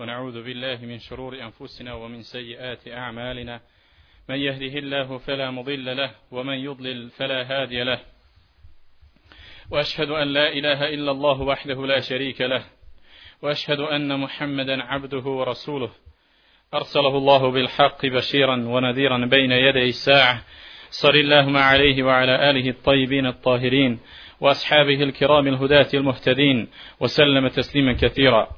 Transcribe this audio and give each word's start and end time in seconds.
ونعوذ 0.00 0.44
بالله 0.44 0.78
من 0.82 0.98
شرور 0.98 1.42
أنفسنا 1.42 1.94
ومن 1.94 2.22
سيئات 2.22 2.88
أعمالنا. 2.88 3.60
من 4.28 4.36
يهده 4.36 4.78
الله 4.78 5.18
فلا 5.18 5.50
مضل 5.50 5.96
له 5.96 6.10
ومن 6.30 6.54
يضلل 6.54 7.10
فلا 7.10 7.42
هادي 7.42 7.82
له. 7.82 8.00
وأشهد 9.70 10.10
أن 10.10 10.28
لا 10.28 10.52
إله 10.52 10.88
إلا 10.94 11.10
الله 11.10 11.42
وحده 11.42 11.86
لا 11.86 12.00
شريك 12.00 12.40
له. 12.40 12.64
وأشهد 13.42 13.80
أن 13.80 14.20
محمدا 14.20 14.82
عبده 14.82 15.24
ورسوله. 15.30 15.90
أرسله 16.74 17.18
الله 17.18 17.50
بالحق 17.50 18.06
بشيرا 18.06 18.56
ونذيرا 18.56 19.26
بين 19.26 19.52
يدي 19.52 19.88
الساعة. 19.88 20.42
صل 20.90 21.16
اللهم 21.16 21.56
عليه 21.56 22.02
وعلى 22.02 22.50
آله 22.50 22.70
الطيبين 22.70 23.26
الطاهرين 23.26 24.00
وأصحابه 24.40 25.02
الكرام 25.02 25.48
الهداة 25.48 25.88
المهتدين 25.94 26.68
وسلم 27.00 27.48
تسليما 27.48 27.92
كثيرا. 27.92 28.57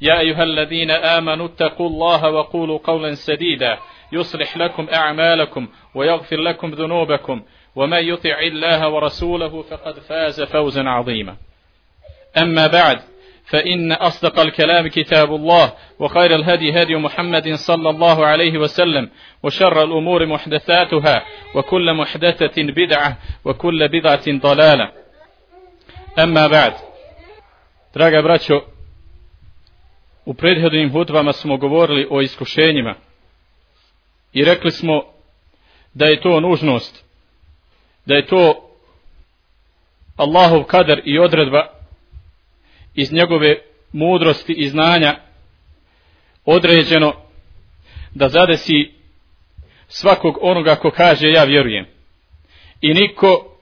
يا 0.00 0.20
أيها 0.20 0.42
الذين 0.42 0.90
آمنوا 0.90 1.46
اتقوا 1.46 1.88
الله 1.88 2.30
وقولوا 2.30 2.78
قولا 2.84 3.14
سديدا 3.14 3.78
يصلح 4.12 4.56
لكم 4.56 4.88
أعمالكم 4.94 5.68
ويغفر 5.94 6.36
لكم 6.36 6.70
ذنوبكم 6.70 7.42
ومن 7.76 8.08
يطع 8.08 8.38
الله 8.40 8.88
ورسوله 8.88 9.62
فقد 9.62 9.98
فاز 9.98 10.42
فوزا 10.42 10.82
عظيما. 10.82 11.36
أما 12.38 12.66
بعد 12.66 12.98
فإن 13.44 13.92
أصدق 13.92 14.40
الكلام 14.40 14.88
كتاب 14.88 15.34
الله 15.34 15.72
وخير 15.98 16.34
الهدي 16.34 16.82
هدي 16.82 16.96
محمد 16.96 17.54
صلى 17.54 17.90
الله 17.90 18.26
عليه 18.26 18.58
وسلم 18.58 19.10
وشر 19.42 19.82
الأمور 19.82 20.26
محدثاتها 20.26 21.24
وكل 21.54 21.94
محدثة 21.94 22.62
بدعة 22.62 23.18
وكل 23.44 23.88
بدعة 23.88 24.24
ضلالة. 24.28 24.92
أما 26.18 26.46
بعد 26.46 26.72
Draga 27.94 28.22
braćo, 28.22 28.64
u 30.24 30.34
prethodnim 30.34 30.92
hutvama 30.92 31.32
smo 31.32 31.56
govorili 31.56 32.06
o 32.10 32.20
iskušenjima 32.20 32.94
i 34.32 34.44
rekli 34.44 34.70
smo 34.70 35.02
da 35.94 36.06
je 36.06 36.20
to 36.20 36.40
nužnost, 36.40 37.04
da 38.06 38.14
je 38.14 38.26
to 38.26 38.70
Allahov 40.16 40.64
kader 40.64 41.02
i 41.04 41.18
odredba 41.18 41.66
iz 42.94 43.12
njegove 43.12 43.58
mudrosti 43.92 44.52
i 44.52 44.68
znanja 44.68 45.16
određeno 46.44 47.12
da 48.14 48.28
zadesi 48.28 48.92
svakog 49.88 50.38
onoga 50.40 50.76
ko 50.76 50.90
kaže 50.90 51.28
ja 51.28 51.44
vjerujem. 51.44 51.86
I 52.80 52.94
niko 52.94 53.56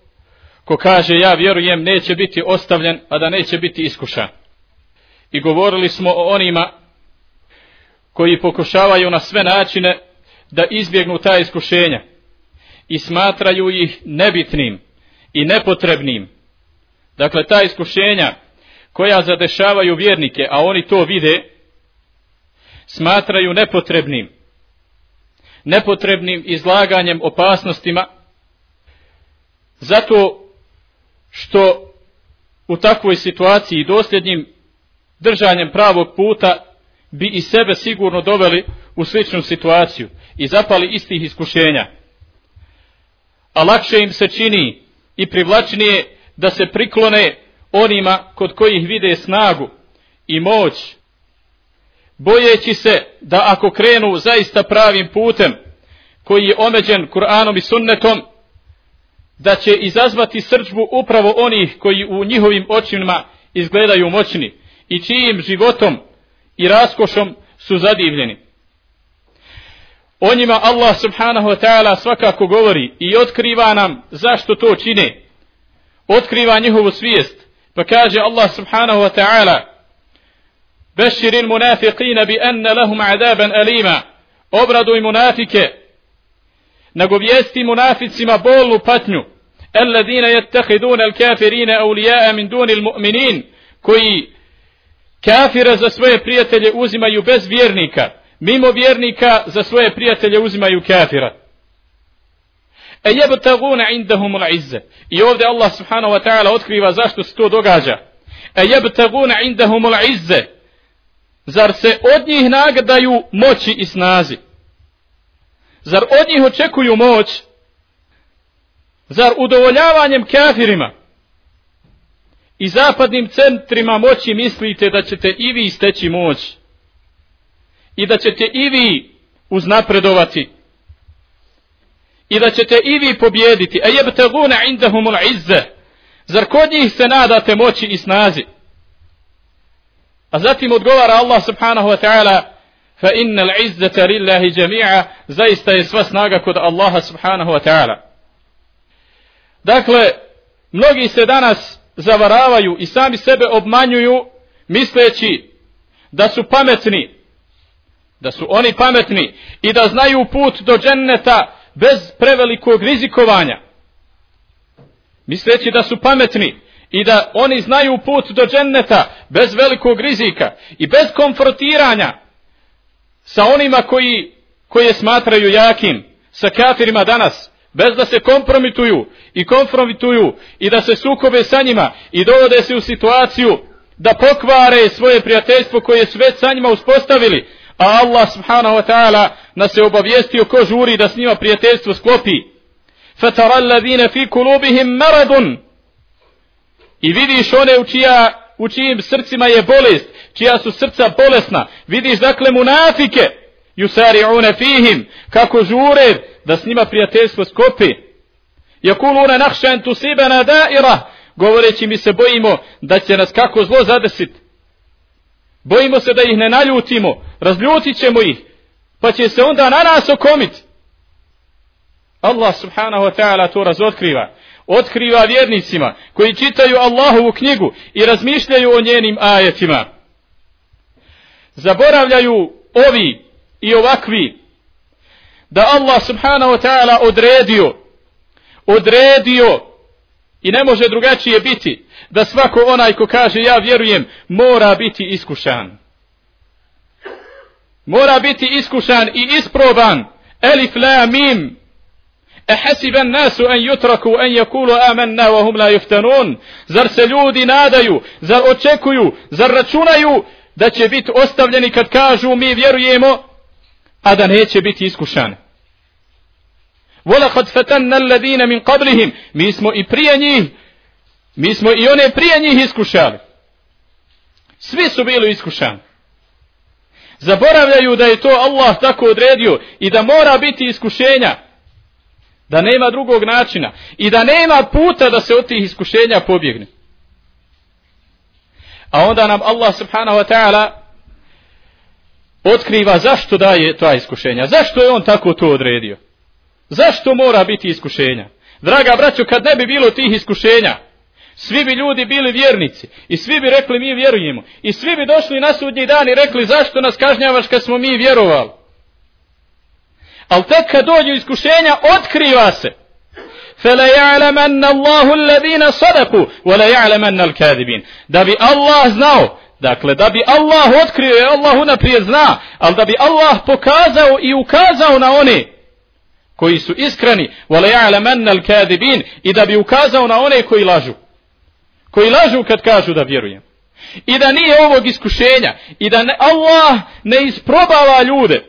ko 0.65 0.77
kaže 0.77 1.15
ja 1.15 1.35
vjerujem 1.35 1.83
neće 1.83 2.15
biti 2.15 2.43
ostavljen, 2.47 3.01
a 3.09 3.19
da 3.19 3.31
neće 3.31 3.59
biti 3.59 3.83
iskušan. 3.83 4.29
I 5.33 5.41
govorili 5.41 5.89
smo 5.89 6.11
o 6.11 6.35
onima 6.35 6.71
koji 8.13 8.41
pokušavaju 8.41 9.11
na 9.11 9.19
sve 9.21 9.45
načine 9.45 9.99
da 10.51 10.65
izbjegnu 10.71 11.19
ta 11.19 11.39
iskušenja 11.39 12.03
i 12.89 12.99
smatraju 12.99 13.71
ih 13.71 13.99
nebitnim 14.05 14.81
i 15.33 15.45
nepotrebnim. 15.45 16.29
Dakle, 17.17 17.47
ta 17.47 17.63
iskušenja 17.63 18.35
koja 18.93 19.23
zadešavaju 19.23 19.95
vjernike, 19.95 20.47
a 20.51 20.65
oni 20.65 20.87
to 20.87 21.05
vide, 21.05 21.45
smatraju 22.87 23.55
nepotrebnim, 23.55 24.29
nepotrebnim 25.65 26.43
izlaganjem 26.47 27.21
opasnostima, 27.23 28.07
zato 29.81 30.49
što 31.31 31.93
u 32.69 32.77
takvoj 32.77 33.17
situaciji 33.17 33.85
dosljednjim 33.85 34.52
držanjem 35.23 35.71
pravog 35.73 36.09
puta 36.17 36.57
bi 37.11 37.27
i 37.27 37.41
sebe 37.41 37.75
sigurno 37.75 38.21
doveli 38.21 38.65
u 38.97 39.05
sličnu 39.05 39.43
situaciju 39.43 40.09
i 40.37 40.47
zapali 40.47 40.95
istih 40.95 41.23
iskušenja. 41.23 41.87
A 43.55 43.65
lakše 43.65 43.99
im 43.99 44.13
se 44.13 44.29
čini 44.29 44.83
i 45.17 45.27
privlačnije 45.27 46.05
da 46.37 46.51
se 46.51 46.65
priklone 46.73 47.37
onima 47.73 48.19
kod 48.35 48.55
kojih 48.55 48.89
vide 48.89 49.17
snagu 49.17 49.69
i 50.27 50.41
moć, 50.41 50.97
bojeći 52.19 52.75
se 52.75 53.05
da 53.21 53.45
ako 53.47 53.71
krenu 53.71 54.17
zaista 54.17 54.63
pravim 54.63 55.09
putem, 55.15 55.55
koji 56.25 56.45
je 56.45 56.55
omeđen 56.59 57.09
Kur'anom 57.09 57.57
i 57.57 57.61
sunnetom, 57.61 58.23
da 59.39 59.55
će 59.55 59.77
izazvati 59.77 60.41
srđbu 60.41 60.89
upravo 60.93 61.35
onih 61.37 61.77
koji 61.79 62.05
u 62.05 62.25
njihovim 62.25 62.67
očima 62.69 63.25
izgledaju 63.55 64.11
moćni 64.11 64.62
i 64.95 65.03
čijim 65.03 65.43
životom 65.43 65.97
i 66.57 66.69
raskošom 66.69 67.37
su 67.59 67.79
zadivljeni. 67.79 68.37
O 70.21 70.35
njima 70.35 70.61
Allah 70.63 70.97
subhanahu 71.01 71.49
wa 71.49 71.57
ta'ala 71.57 71.97
svakako 71.97 72.47
govori 72.47 72.93
i 72.99 73.17
otkriva 73.17 73.75
nam 73.75 74.03
zašto 74.11 74.55
to 74.55 74.75
čine. 74.75 75.23
Otkriva 76.09 76.59
njihovu 76.59 76.91
svijest. 76.91 77.47
Pa 77.75 77.85
kaže 77.85 78.21
Allah 78.21 78.51
subhanahu 78.51 79.01
wa 79.01 79.11
ta'ala 79.15 79.61
Beširin 80.97 81.47
munafiqina 81.47 82.25
bi 82.25 82.39
anna 82.41 82.73
lahum 82.73 83.01
adaban 83.01 83.53
alima. 83.53 84.03
Obraduj 84.51 85.01
munafike. 85.01 85.69
Nagovijesti 86.95 87.65
munaficima 87.65 88.39
bolnu 88.39 88.79
patnju. 88.79 89.25
Alladina 89.73 90.29
yattakhiduna 90.29 91.05
al-kafirina 91.05 91.81
awliya'a 91.81 92.33
min 92.33 92.49
dunil 92.49 92.83
mu'minin 92.83 93.43
koji 93.81 94.32
kafira 95.25 95.77
za 95.77 95.91
svoje 95.91 96.23
prijatelje 96.23 96.73
uzimaju 96.75 97.23
bez 97.23 97.47
vjernika. 97.47 98.11
Mimo 98.41 98.71
vjernika 98.71 99.43
za 99.47 99.63
svoje 99.63 99.95
prijatelje 99.95 100.39
uzimaju 100.39 100.83
kafira. 100.87 101.35
E 103.05 103.11
jebtaguna 103.11 103.91
indahum 103.91 104.37
l'izze 104.37 104.81
i 105.11 105.23
ovdje 105.23 105.47
Allah 105.47 105.73
subhanahu 105.73 106.15
wa 106.15 106.25
ta'ala 106.25 106.55
otkriva 106.55 106.93
zašto 106.93 107.23
se 107.23 107.35
to 107.35 107.49
događa. 107.49 107.99
E 108.55 108.65
jebtaguna 108.65 109.35
indahum 109.43 109.85
l'izze 109.85 110.45
zar 111.47 111.73
se 111.73 111.99
od 112.17 112.29
njih 112.29 112.51
nagadaju 112.51 113.23
moći 113.33 113.73
i 113.73 113.85
snazi? 113.85 114.39
Zar 115.83 116.03
od 116.03 116.29
njih 116.29 116.45
očekuju 116.45 116.97
moć? 116.97 117.43
Zar 119.09 119.33
udovoljavanjem 119.37 120.25
kafirima? 120.25 121.02
I 122.63 122.69
zapadnim 122.69 123.29
centrima 123.29 123.99
moći 123.99 124.35
mislite 124.35 124.91
da 124.91 125.03
ćete 125.03 125.29
i 125.39 125.53
vi 125.53 125.71
steći 125.71 126.09
moć. 126.09 126.57
I 127.97 128.07
da 128.07 128.17
ćete 128.17 128.45
i 128.53 128.69
vi 128.69 129.11
uznapredovati. 129.51 130.51
I 132.29 132.39
da 132.39 132.51
ćete 132.51 132.81
i 132.85 132.99
vi 132.99 133.19
pobjediti 133.19 133.81
a 133.85 133.89
yabtaguna 133.89 134.69
indahum 134.69 134.69
indahumul 134.69 135.15
izze 135.31 135.63
zar 136.27 136.45
kod 136.45 136.71
njih 136.71 136.93
se 136.93 137.09
nadate 137.09 137.55
moći 137.55 137.87
i 137.87 137.97
snazi? 137.97 138.45
A 140.31 140.39
zatim 140.39 140.73
odgovara 140.73 141.15
Allah 141.15 141.45
subhanahu 141.45 141.89
wa 141.89 141.97
ta'ala 141.97 142.43
fa 143.01 143.09
innal 143.15 143.51
izzata 143.65 144.05
lillahi 144.05 144.51
jami'a. 144.51 145.03
Zaista 145.29 145.73
je 145.73 145.85
sva 145.85 146.05
snaga 146.05 146.43
kod 146.43 146.57
Allaha 146.57 147.01
subhanahu 147.01 147.51
wa 147.51 147.61
ta'ala. 147.65 147.97
Dakle 149.65 150.11
mnogi 150.73 151.09
se 151.09 151.27
danas 151.27 151.82
zavaravaju 151.97 152.77
i 152.79 152.87
sami 152.87 153.17
sebe 153.17 153.47
obmanjuju 153.51 154.27
misleći 154.69 155.51
da 156.13 156.29
su 156.29 156.45
pametni 156.45 157.23
da 158.23 158.31
su 158.31 158.47
oni 158.49 158.73
pametni 158.73 159.35
i 159.63 159.73
da 159.73 159.89
znaju 159.89 160.27
put 160.33 160.61
do 160.61 160.79
dženneta 160.79 161.57
bez 161.75 162.13
prevelikog 162.19 162.83
rizikovanja. 162.83 163.61
Misleći 165.27 165.71
da 165.71 165.83
su 165.83 165.97
pametni 165.97 166.61
i 166.91 167.05
da 167.05 167.31
oni 167.35 167.61
znaju 167.61 167.99
put 168.05 168.31
do 168.31 168.47
dženneta 168.47 169.05
bez 169.29 169.55
velikog 169.55 170.01
rizika 170.01 170.53
i 170.79 170.87
bez 170.87 171.07
konfrontiranja 171.17 172.13
sa 173.25 173.45
onima 173.55 173.77
koji 173.77 174.33
koje 174.69 174.93
smatraju 174.93 175.51
jakim 175.51 176.05
sa 176.31 176.51
kafirima 176.51 177.05
danas 177.05 177.51
bez 177.73 177.97
da 177.97 178.05
se 178.05 178.21
kompromituju 178.21 179.07
i 179.35 179.45
konfrontuju 179.45 180.35
i 180.59 180.71
da 180.71 180.81
se 180.81 180.97
sukobe 180.97 181.45
sa 181.45 181.63
njima 181.63 181.93
i 182.13 182.25
dovode 182.25 182.63
se 182.63 182.77
u 182.77 182.81
situaciju 182.81 183.59
da 183.97 184.15
pokvare 184.15 184.89
svoje 184.89 185.21
prijateljstvo 185.21 185.81
koje 185.81 186.07
su 186.07 186.19
već 186.19 186.35
sa 186.35 186.53
njima 186.55 186.69
uspostavili, 186.69 187.49
a 187.79 187.99
Allah 188.03 188.33
subhanahu 188.33 188.77
wa 188.77 188.87
ta'ala 188.87 189.29
nas 189.55 189.77
je 189.77 189.87
obavijestio 189.87 190.45
ko 190.45 190.65
žuri 190.65 190.97
da 190.97 191.09
s 191.09 191.17
njima 191.17 191.35
prijateljstvo 191.35 191.95
sklopi. 191.95 192.53
Fatara 193.21 193.55
الَّذِينَ 193.55 194.13
fi 194.13 194.27
kulubihim 194.27 194.87
مَرَدٌ 194.87 195.57
I 197.01 197.13
vidiš 197.13 197.53
one 197.53 197.79
u, 197.79 197.85
čija, 197.85 198.33
u 198.59 198.69
čijim 198.69 199.03
srcima 199.03 199.47
je 199.47 199.63
bolest, 199.63 200.09
čija 200.35 200.59
su 200.59 200.71
srca 200.71 201.11
bolesna. 201.17 201.67
Vidiš 201.87 202.19
dakle 202.19 202.51
munafike, 202.51 203.42
yusari'una 203.77 204.53
fihim, 204.53 205.07
kako 205.31 205.65
žure 205.65 206.15
da 206.45 206.57
s 206.57 206.65
njima 206.65 206.85
prijateljstvo 206.85 207.45
skopi. 207.45 207.95
Yakuluna 208.83 209.39
nakhsha 209.39 209.69
an 209.69 209.83
tusibana 209.83 210.45
da'ira, 210.45 210.99
govoreći 211.37 211.87
mi 211.87 211.97
se 211.97 212.13
bojimo 212.13 212.59
da 212.81 212.99
će 212.99 213.17
nas 213.17 213.33
kako 213.33 213.65
zlo 213.65 213.85
zadesiti. 213.85 214.41
Bojimo 215.65 216.01
se 216.01 216.15
da 216.15 216.23
ih 216.23 216.39
ne 216.39 216.49
naljutimo, 216.49 217.25
razljutit 217.41 217.97
ćemo 217.97 218.23
ih, 218.23 218.37
pa 219.01 219.13
će 219.13 219.29
se 219.29 219.43
onda 219.43 219.71
na 219.71 219.83
nas 219.83 220.09
okomiti. 220.09 220.63
Allah 222.21 222.55
subhanahu 222.55 223.05
wa 223.05 223.11
ta'ala 223.11 223.53
to 223.53 223.65
razotkriva. 223.65 224.31
Otkriva 224.67 225.25
vjernicima 225.25 225.95
koji 226.13 226.35
čitaju 226.35 226.77
Allahovu 226.77 227.33
knjigu 227.33 227.75
i 227.95 228.07
razmišljaju 228.07 228.71
o 228.71 228.81
njenim 228.81 229.17
ajetima. 229.21 229.85
Zaboravljaju 231.55 232.53
ovi 232.75 233.32
i 233.63 233.75
ovakvi 233.75 234.39
da 235.51 235.67
Allah 235.73 236.03
subhanahu 236.07 236.53
wa 236.53 236.61
ta'ala 236.61 236.99
odredio 237.01 237.75
odredio 238.67 239.61
i 240.43 240.51
ne 240.51 240.65
može 240.65 240.89
drugačije 240.89 241.41
biti 241.41 241.85
da 242.11 242.25
svako 242.25 242.65
onaj 242.67 242.93
ko 242.93 243.07
kaže 243.07 243.41
ja 243.41 243.57
vjerujem 243.57 244.07
mora 244.29 244.75
biti 244.75 245.05
iskušan. 245.05 245.79
Mora 247.87 248.19
biti 248.19 248.49
iskušan 248.51 249.09
i 249.09 249.29
isproban. 249.39 250.05
Elif 250.41 250.77
la 250.77 251.07
mim. 251.07 251.57
Ehasiba 252.49 253.01
الناس 253.01 253.41
an 253.41 253.59
يتركوا 253.59 254.21
an 254.21 254.31
yakulu 254.31 254.91
amanna 254.91 255.31
wa 255.31 255.43
hum 255.43 255.57
la 255.57 255.71
yuftanun. 255.71 256.37
Zar 256.67 256.89
se 256.89 257.07
ljudi 257.07 257.47
nadaju 257.47 258.03
zar 258.21 258.43
očekuju 258.51 259.13
zar 259.31 259.51
računaju 259.51 260.25
da 260.57 260.71
će 260.71 260.89
biti 260.89 261.13
ostavljeni 261.15 261.71
kad 261.71 261.89
kažu 261.89 262.37
mi 262.37 262.55
vjerujemo 262.55 263.32
a 264.02 264.16
da 264.16 264.28
neće 264.28 264.62
biti 264.62 264.86
iskušan 264.86 265.36
وَلَقَدْ 267.08 267.46
فَتَنَّ 267.46 267.94
الَّذِينَ 267.94 268.46
مِنْ 268.46 268.60
قَبْلِهِمْ 268.60 269.12
Mi 269.34 269.52
smo 269.52 269.74
i 269.74 269.84
prije 269.84 270.18
njih, 270.18 270.44
mi 271.36 271.54
smo 271.54 271.72
i 271.72 271.88
one 271.88 272.10
prije 272.10 272.40
njih 272.40 272.64
iskušali. 272.64 273.18
Svi 274.60 274.90
su 274.90 275.04
bili 275.04 275.32
iskušani. 275.32 275.80
Zaboravljaju 277.20 277.96
da 277.96 278.06
je 278.06 278.22
to 278.22 278.30
Allah 278.30 278.80
tako 278.82 279.06
odredio 279.06 279.60
i 279.80 279.90
da 279.90 280.02
mora 280.02 280.38
biti 280.38 280.66
iskušenja. 280.66 281.36
Da 282.50 282.62
nema 282.62 282.90
drugog 282.90 283.24
načina. 283.24 283.74
I 283.98 284.10
da 284.10 284.24
nema 284.24 284.64
puta 284.64 285.10
da 285.10 285.22
se 285.22 285.36
od 285.36 285.48
tih 285.48 285.64
iskušenja 285.64 286.20
pobjegne. 286.20 286.66
A 288.92 289.06
onda 289.06 289.28
nam 289.28 289.42
Allah 289.42 289.76
subhanahu 289.76 290.18
wa 290.18 290.28
ta'ala 290.28 290.72
otkriva 292.44 292.98
zašto 292.98 293.38
daje 293.38 293.78
to 293.78 293.94
iskušenja. 293.94 294.46
Zašto 294.46 294.84
je 294.84 294.90
on 294.90 295.02
tako 295.02 295.34
to 295.34 295.50
odredio. 295.50 295.98
Zašto 296.70 297.16
mora 297.16 297.44
biti 297.44 297.68
iskušenja? 297.68 298.28
Draga 298.62 298.96
braćo, 298.98 299.26
kad 299.26 299.44
ne 299.46 299.56
bi 299.56 299.66
bilo 299.66 299.90
tih 299.90 300.16
iskušenja, 300.16 300.76
svi 301.36 301.66
bi 301.66 301.74
ljudi 301.74 302.06
bili 302.06 302.32
vjernici 302.32 302.88
i 303.08 303.18
svi 303.18 303.40
bi 303.40 303.50
rekli 303.50 303.80
mi 303.80 303.96
vjerujemo 303.96 304.44
i 304.62 304.74
svi 304.74 304.96
bi 304.96 305.06
došli 305.06 305.40
na 305.40 305.54
sudnji 305.54 305.86
dan 305.86 306.10
i 306.10 306.16
rekli 306.16 306.46
zašto 306.46 306.82
nas 306.82 306.98
kažnjavaš 306.98 307.48
kad 307.48 307.64
smo 307.64 307.78
mi 307.78 307.98
vjerovali. 307.98 308.50
Ali 310.28 310.44
tek 310.44 310.72
kad 310.72 310.86
dođu 310.86 311.12
iskušenja, 311.12 311.76
otkriva 311.98 312.52
se. 312.52 312.70
فَلَا 313.64 313.88
يَعْلَمَنَّ 313.88 314.66
اللَّهُ 314.66 315.14
الَّذِينَ 315.14 315.72
صَدَقُوا 315.72 316.26
وَلَا 316.46 316.68
يَعْلَمَنَّ 316.68 317.22
الْكَاذِبِينَ 317.22 317.86
Da 318.08 318.24
bi 318.24 318.36
Allah 318.40 318.88
znao, 318.90 319.40
dakle 319.63 319.95
da 319.95 320.11
bi 320.11 320.23
Allah 320.27 320.83
otkrio, 320.85 321.15
je 321.15 321.27
Allah 321.27 321.55
unaprijed 321.63 322.05
zna, 322.05 322.39
ali 322.59 322.75
da 322.75 322.85
bi 322.85 322.95
Allah 322.99 323.39
pokazao 323.47 324.19
i 324.23 324.35
ukazao 324.35 324.99
na 324.99 325.13
one 325.13 325.45
koji 326.37 326.59
su 326.59 326.75
iskreni 326.77 327.31
wala 327.49 327.69
ya'lamanna 327.69 328.31
al-kadhibin 328.31 329.03
i 329.23 329.33
da 329.33 329.47
bi 329.47 329.57
ukazao 329.57 330.07
na 330.07 330.21
one 330.21 330.43
koji 330.43 330.65
lažu. 330.65 330.93
Koji 331.91 332.11
lažu 332.11 332.45
kad 332.45 332.63
kažu 332.63 332.95
da 332.95 333.03
vjerujem. 333.03 333.43
I 334.07 334.19
da 334.19 334.33
nije 334.33 334.67
ovog 334.67 334.87
iskušenja 334.87 335.55
i 335.79 335.91
da 335.91 336.03
ne, 336.03 336.17
Allah 336.19 336.81
ne 337.05 337.17
isprobava 337.23 338.03
ljude 338.03 338.45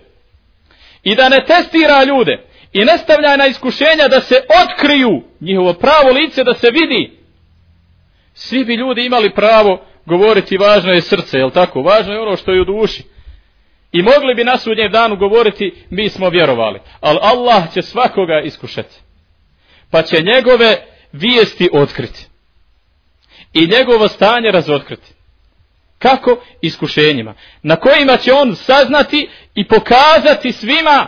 i 1.04 1.16
da 1.16 1.30
ne 1.30 1.46
testira 1.48 2.04
ljude 2.04 2.46
i 2.74 2.86
ne 2.86 2.98
stavlja 2.98 3.38
na 3.38 3.48
iskušenja 3.48 4.08
da 4.08 4.22
se 4.22 4.42
otkriju 4.64 5.24
njihovo 5.42 5.74
pravo 5.74 6.10
lice 6.12 6.44
da 6.44 6.54
se 6.54 6.70
vidi. 6.72 7.18
Svi 8.34 8.66
bi 8.66 8.76
ljudi 8.76 9.06
imali 9.06 9.34
pravo 9.36 9.86
govoriti 10.06 10.58
važno 10.58 10.92
je 10.92 11.02
srce, 11.02 11.38
jel 11.38 11.52
tako? 11.52 11.82
Važno 11.82 12.14
je 12.14 12.20
ono 12.20 12.38
što 12.38 12.52
je 12.52 12.62
u 12.62 12.66
duši. 12.66 13.04
I 13.92 14.02
mogli 14.02 14.36
bi 14.36 14.44
na 14.44 14.58
sudnjem 14.58 14.92
danu 14.92 15.16
govoriti, 15.16 15.74
mi 15.90 16.10
smo 16.10 16.30
vjerovali. 16.30 16.80
Ali 17.00 17.20
Allah 17.22 17.74
će 17.74 17.82
svakoga 17.82 18.42
iskušati. 18.46 18.96
Pa 19.92 20.02
će 20.02 20.22
njegove 20.22 20.78
vijesti 21.12 21.70
otkriti. 21.74 22.28
I 23.54 23.68
njegovo 23.68 24.08
stanje 24.08 24.52
razotkriti. 24.52 25.14
Kako? 26.00 26.44
Iskušenjima. 26.62 27.34
Na 27.64 27.76
kojima 27.76 28.18
će 28.18 28.34
on 28.34 28.56
saznati 28.56 29.30
i 29.56 29.68
pokazati 29.68 30.52
svima 30.52 31.08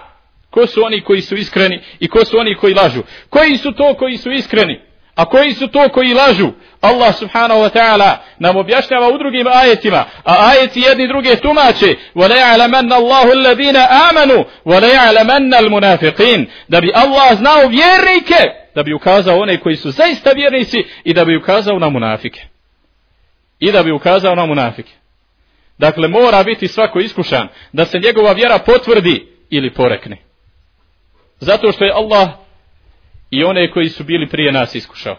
ko 0.49 0.67
su 0.67 0.83
oni 0.83 1.01
koji 1.01 1.21
su 1.21 1.35
iskreni 1.35 1.81
i 1.99 2.07
ko 2.07 2.25
su 2.25 2.37
oni 2.39 2.55
koji 2.55 2.73
lažu. 2.73 3.01
Koji 3.29 3.57
su 3.57 3.71
to 3.71 3.93
koji 3.93 4.17
su 4.17 4.31
iskreni? 4.31 4.81
A 5.14 5.24
koji 5.24 5.54
su 5.54 5.68
to 5.68 5.88
koji 5.88 6.14
lažu? 6.14 6.50
Allah 6.80 7.14
subhanahu 7.14 7.60
wa 7.60 7.70
ta'ala 7.70 8.16
nam 8.38 8.56
objašnjava 8.56 9.08
u 9.08 9.18
drugim 9.18 9.46
ajetima, 9.46 10.04
a 10.24 10.50
ajeti 10.50 10.80
jedni 10.80 11.08
druge 11.08 11.36
tumače, 11.36 11.96
وَلَا 12.14 12.36
يَعْلَمَنَّ 12.36 12.92
اللَّهُ 12.92 13.32
الَّذِينَ 13.32 13.76
آمَنُوا 13.76 14.44
وَلَا 14.64 14.88
يَعْلَمَنَّ 14.88 15.54
الْمُنَافِقِينَ 15.54 16.46
Da 16.68 16.80
bi 16.80 16.92
Allah 16.94 17.38
znao 17.38 17.68
vjernike, 17.68 18.42
da 18.74 18.82
bi 18.82 18.94
ukazao 18.94 19.38
one 19.38 19.60
koji 19.60 19.76
su 19.76 19.90
zaista 19.90 20.30
vjernici 20.30 20.84
i 21.04 21.14
da 21.14 21.24
bi 21.24 21.36
ukazao 21.36 21.78
na 21.78 21.88
munafike. 21.88 22.40
I 23.58 23.72
da 23.72 23.82
bi 23.82 23.92
ukazao 23.92 24.34
na 24.34 24.46
munafike. 24.46 24.92
Dakle, 25.78 26.08
mora 26.08 26.42
biti 26.42 26.68
svako 26.68 27.00
iskušan 27.00 27.48
da 27.72 27.84
se 27.84 27.98
njegova 27.98 28.32
vjera 28.32 28.58
potvrdi 28.58 29.26
ili 29.50 29.74
porekne. 29.74 30.16
Zato 31.40 31.72
što 31.72 31.84
je 31.84 31.92
Allah 31.92 32.28
i 33.35 33.43
one 33.43 33.71
koji 33.71 33.89
su 33.89 34.03
bili 34.03 34.29
prije 34.29 34.51
nas 34.51 34.75
iskušao. 34.75 35.17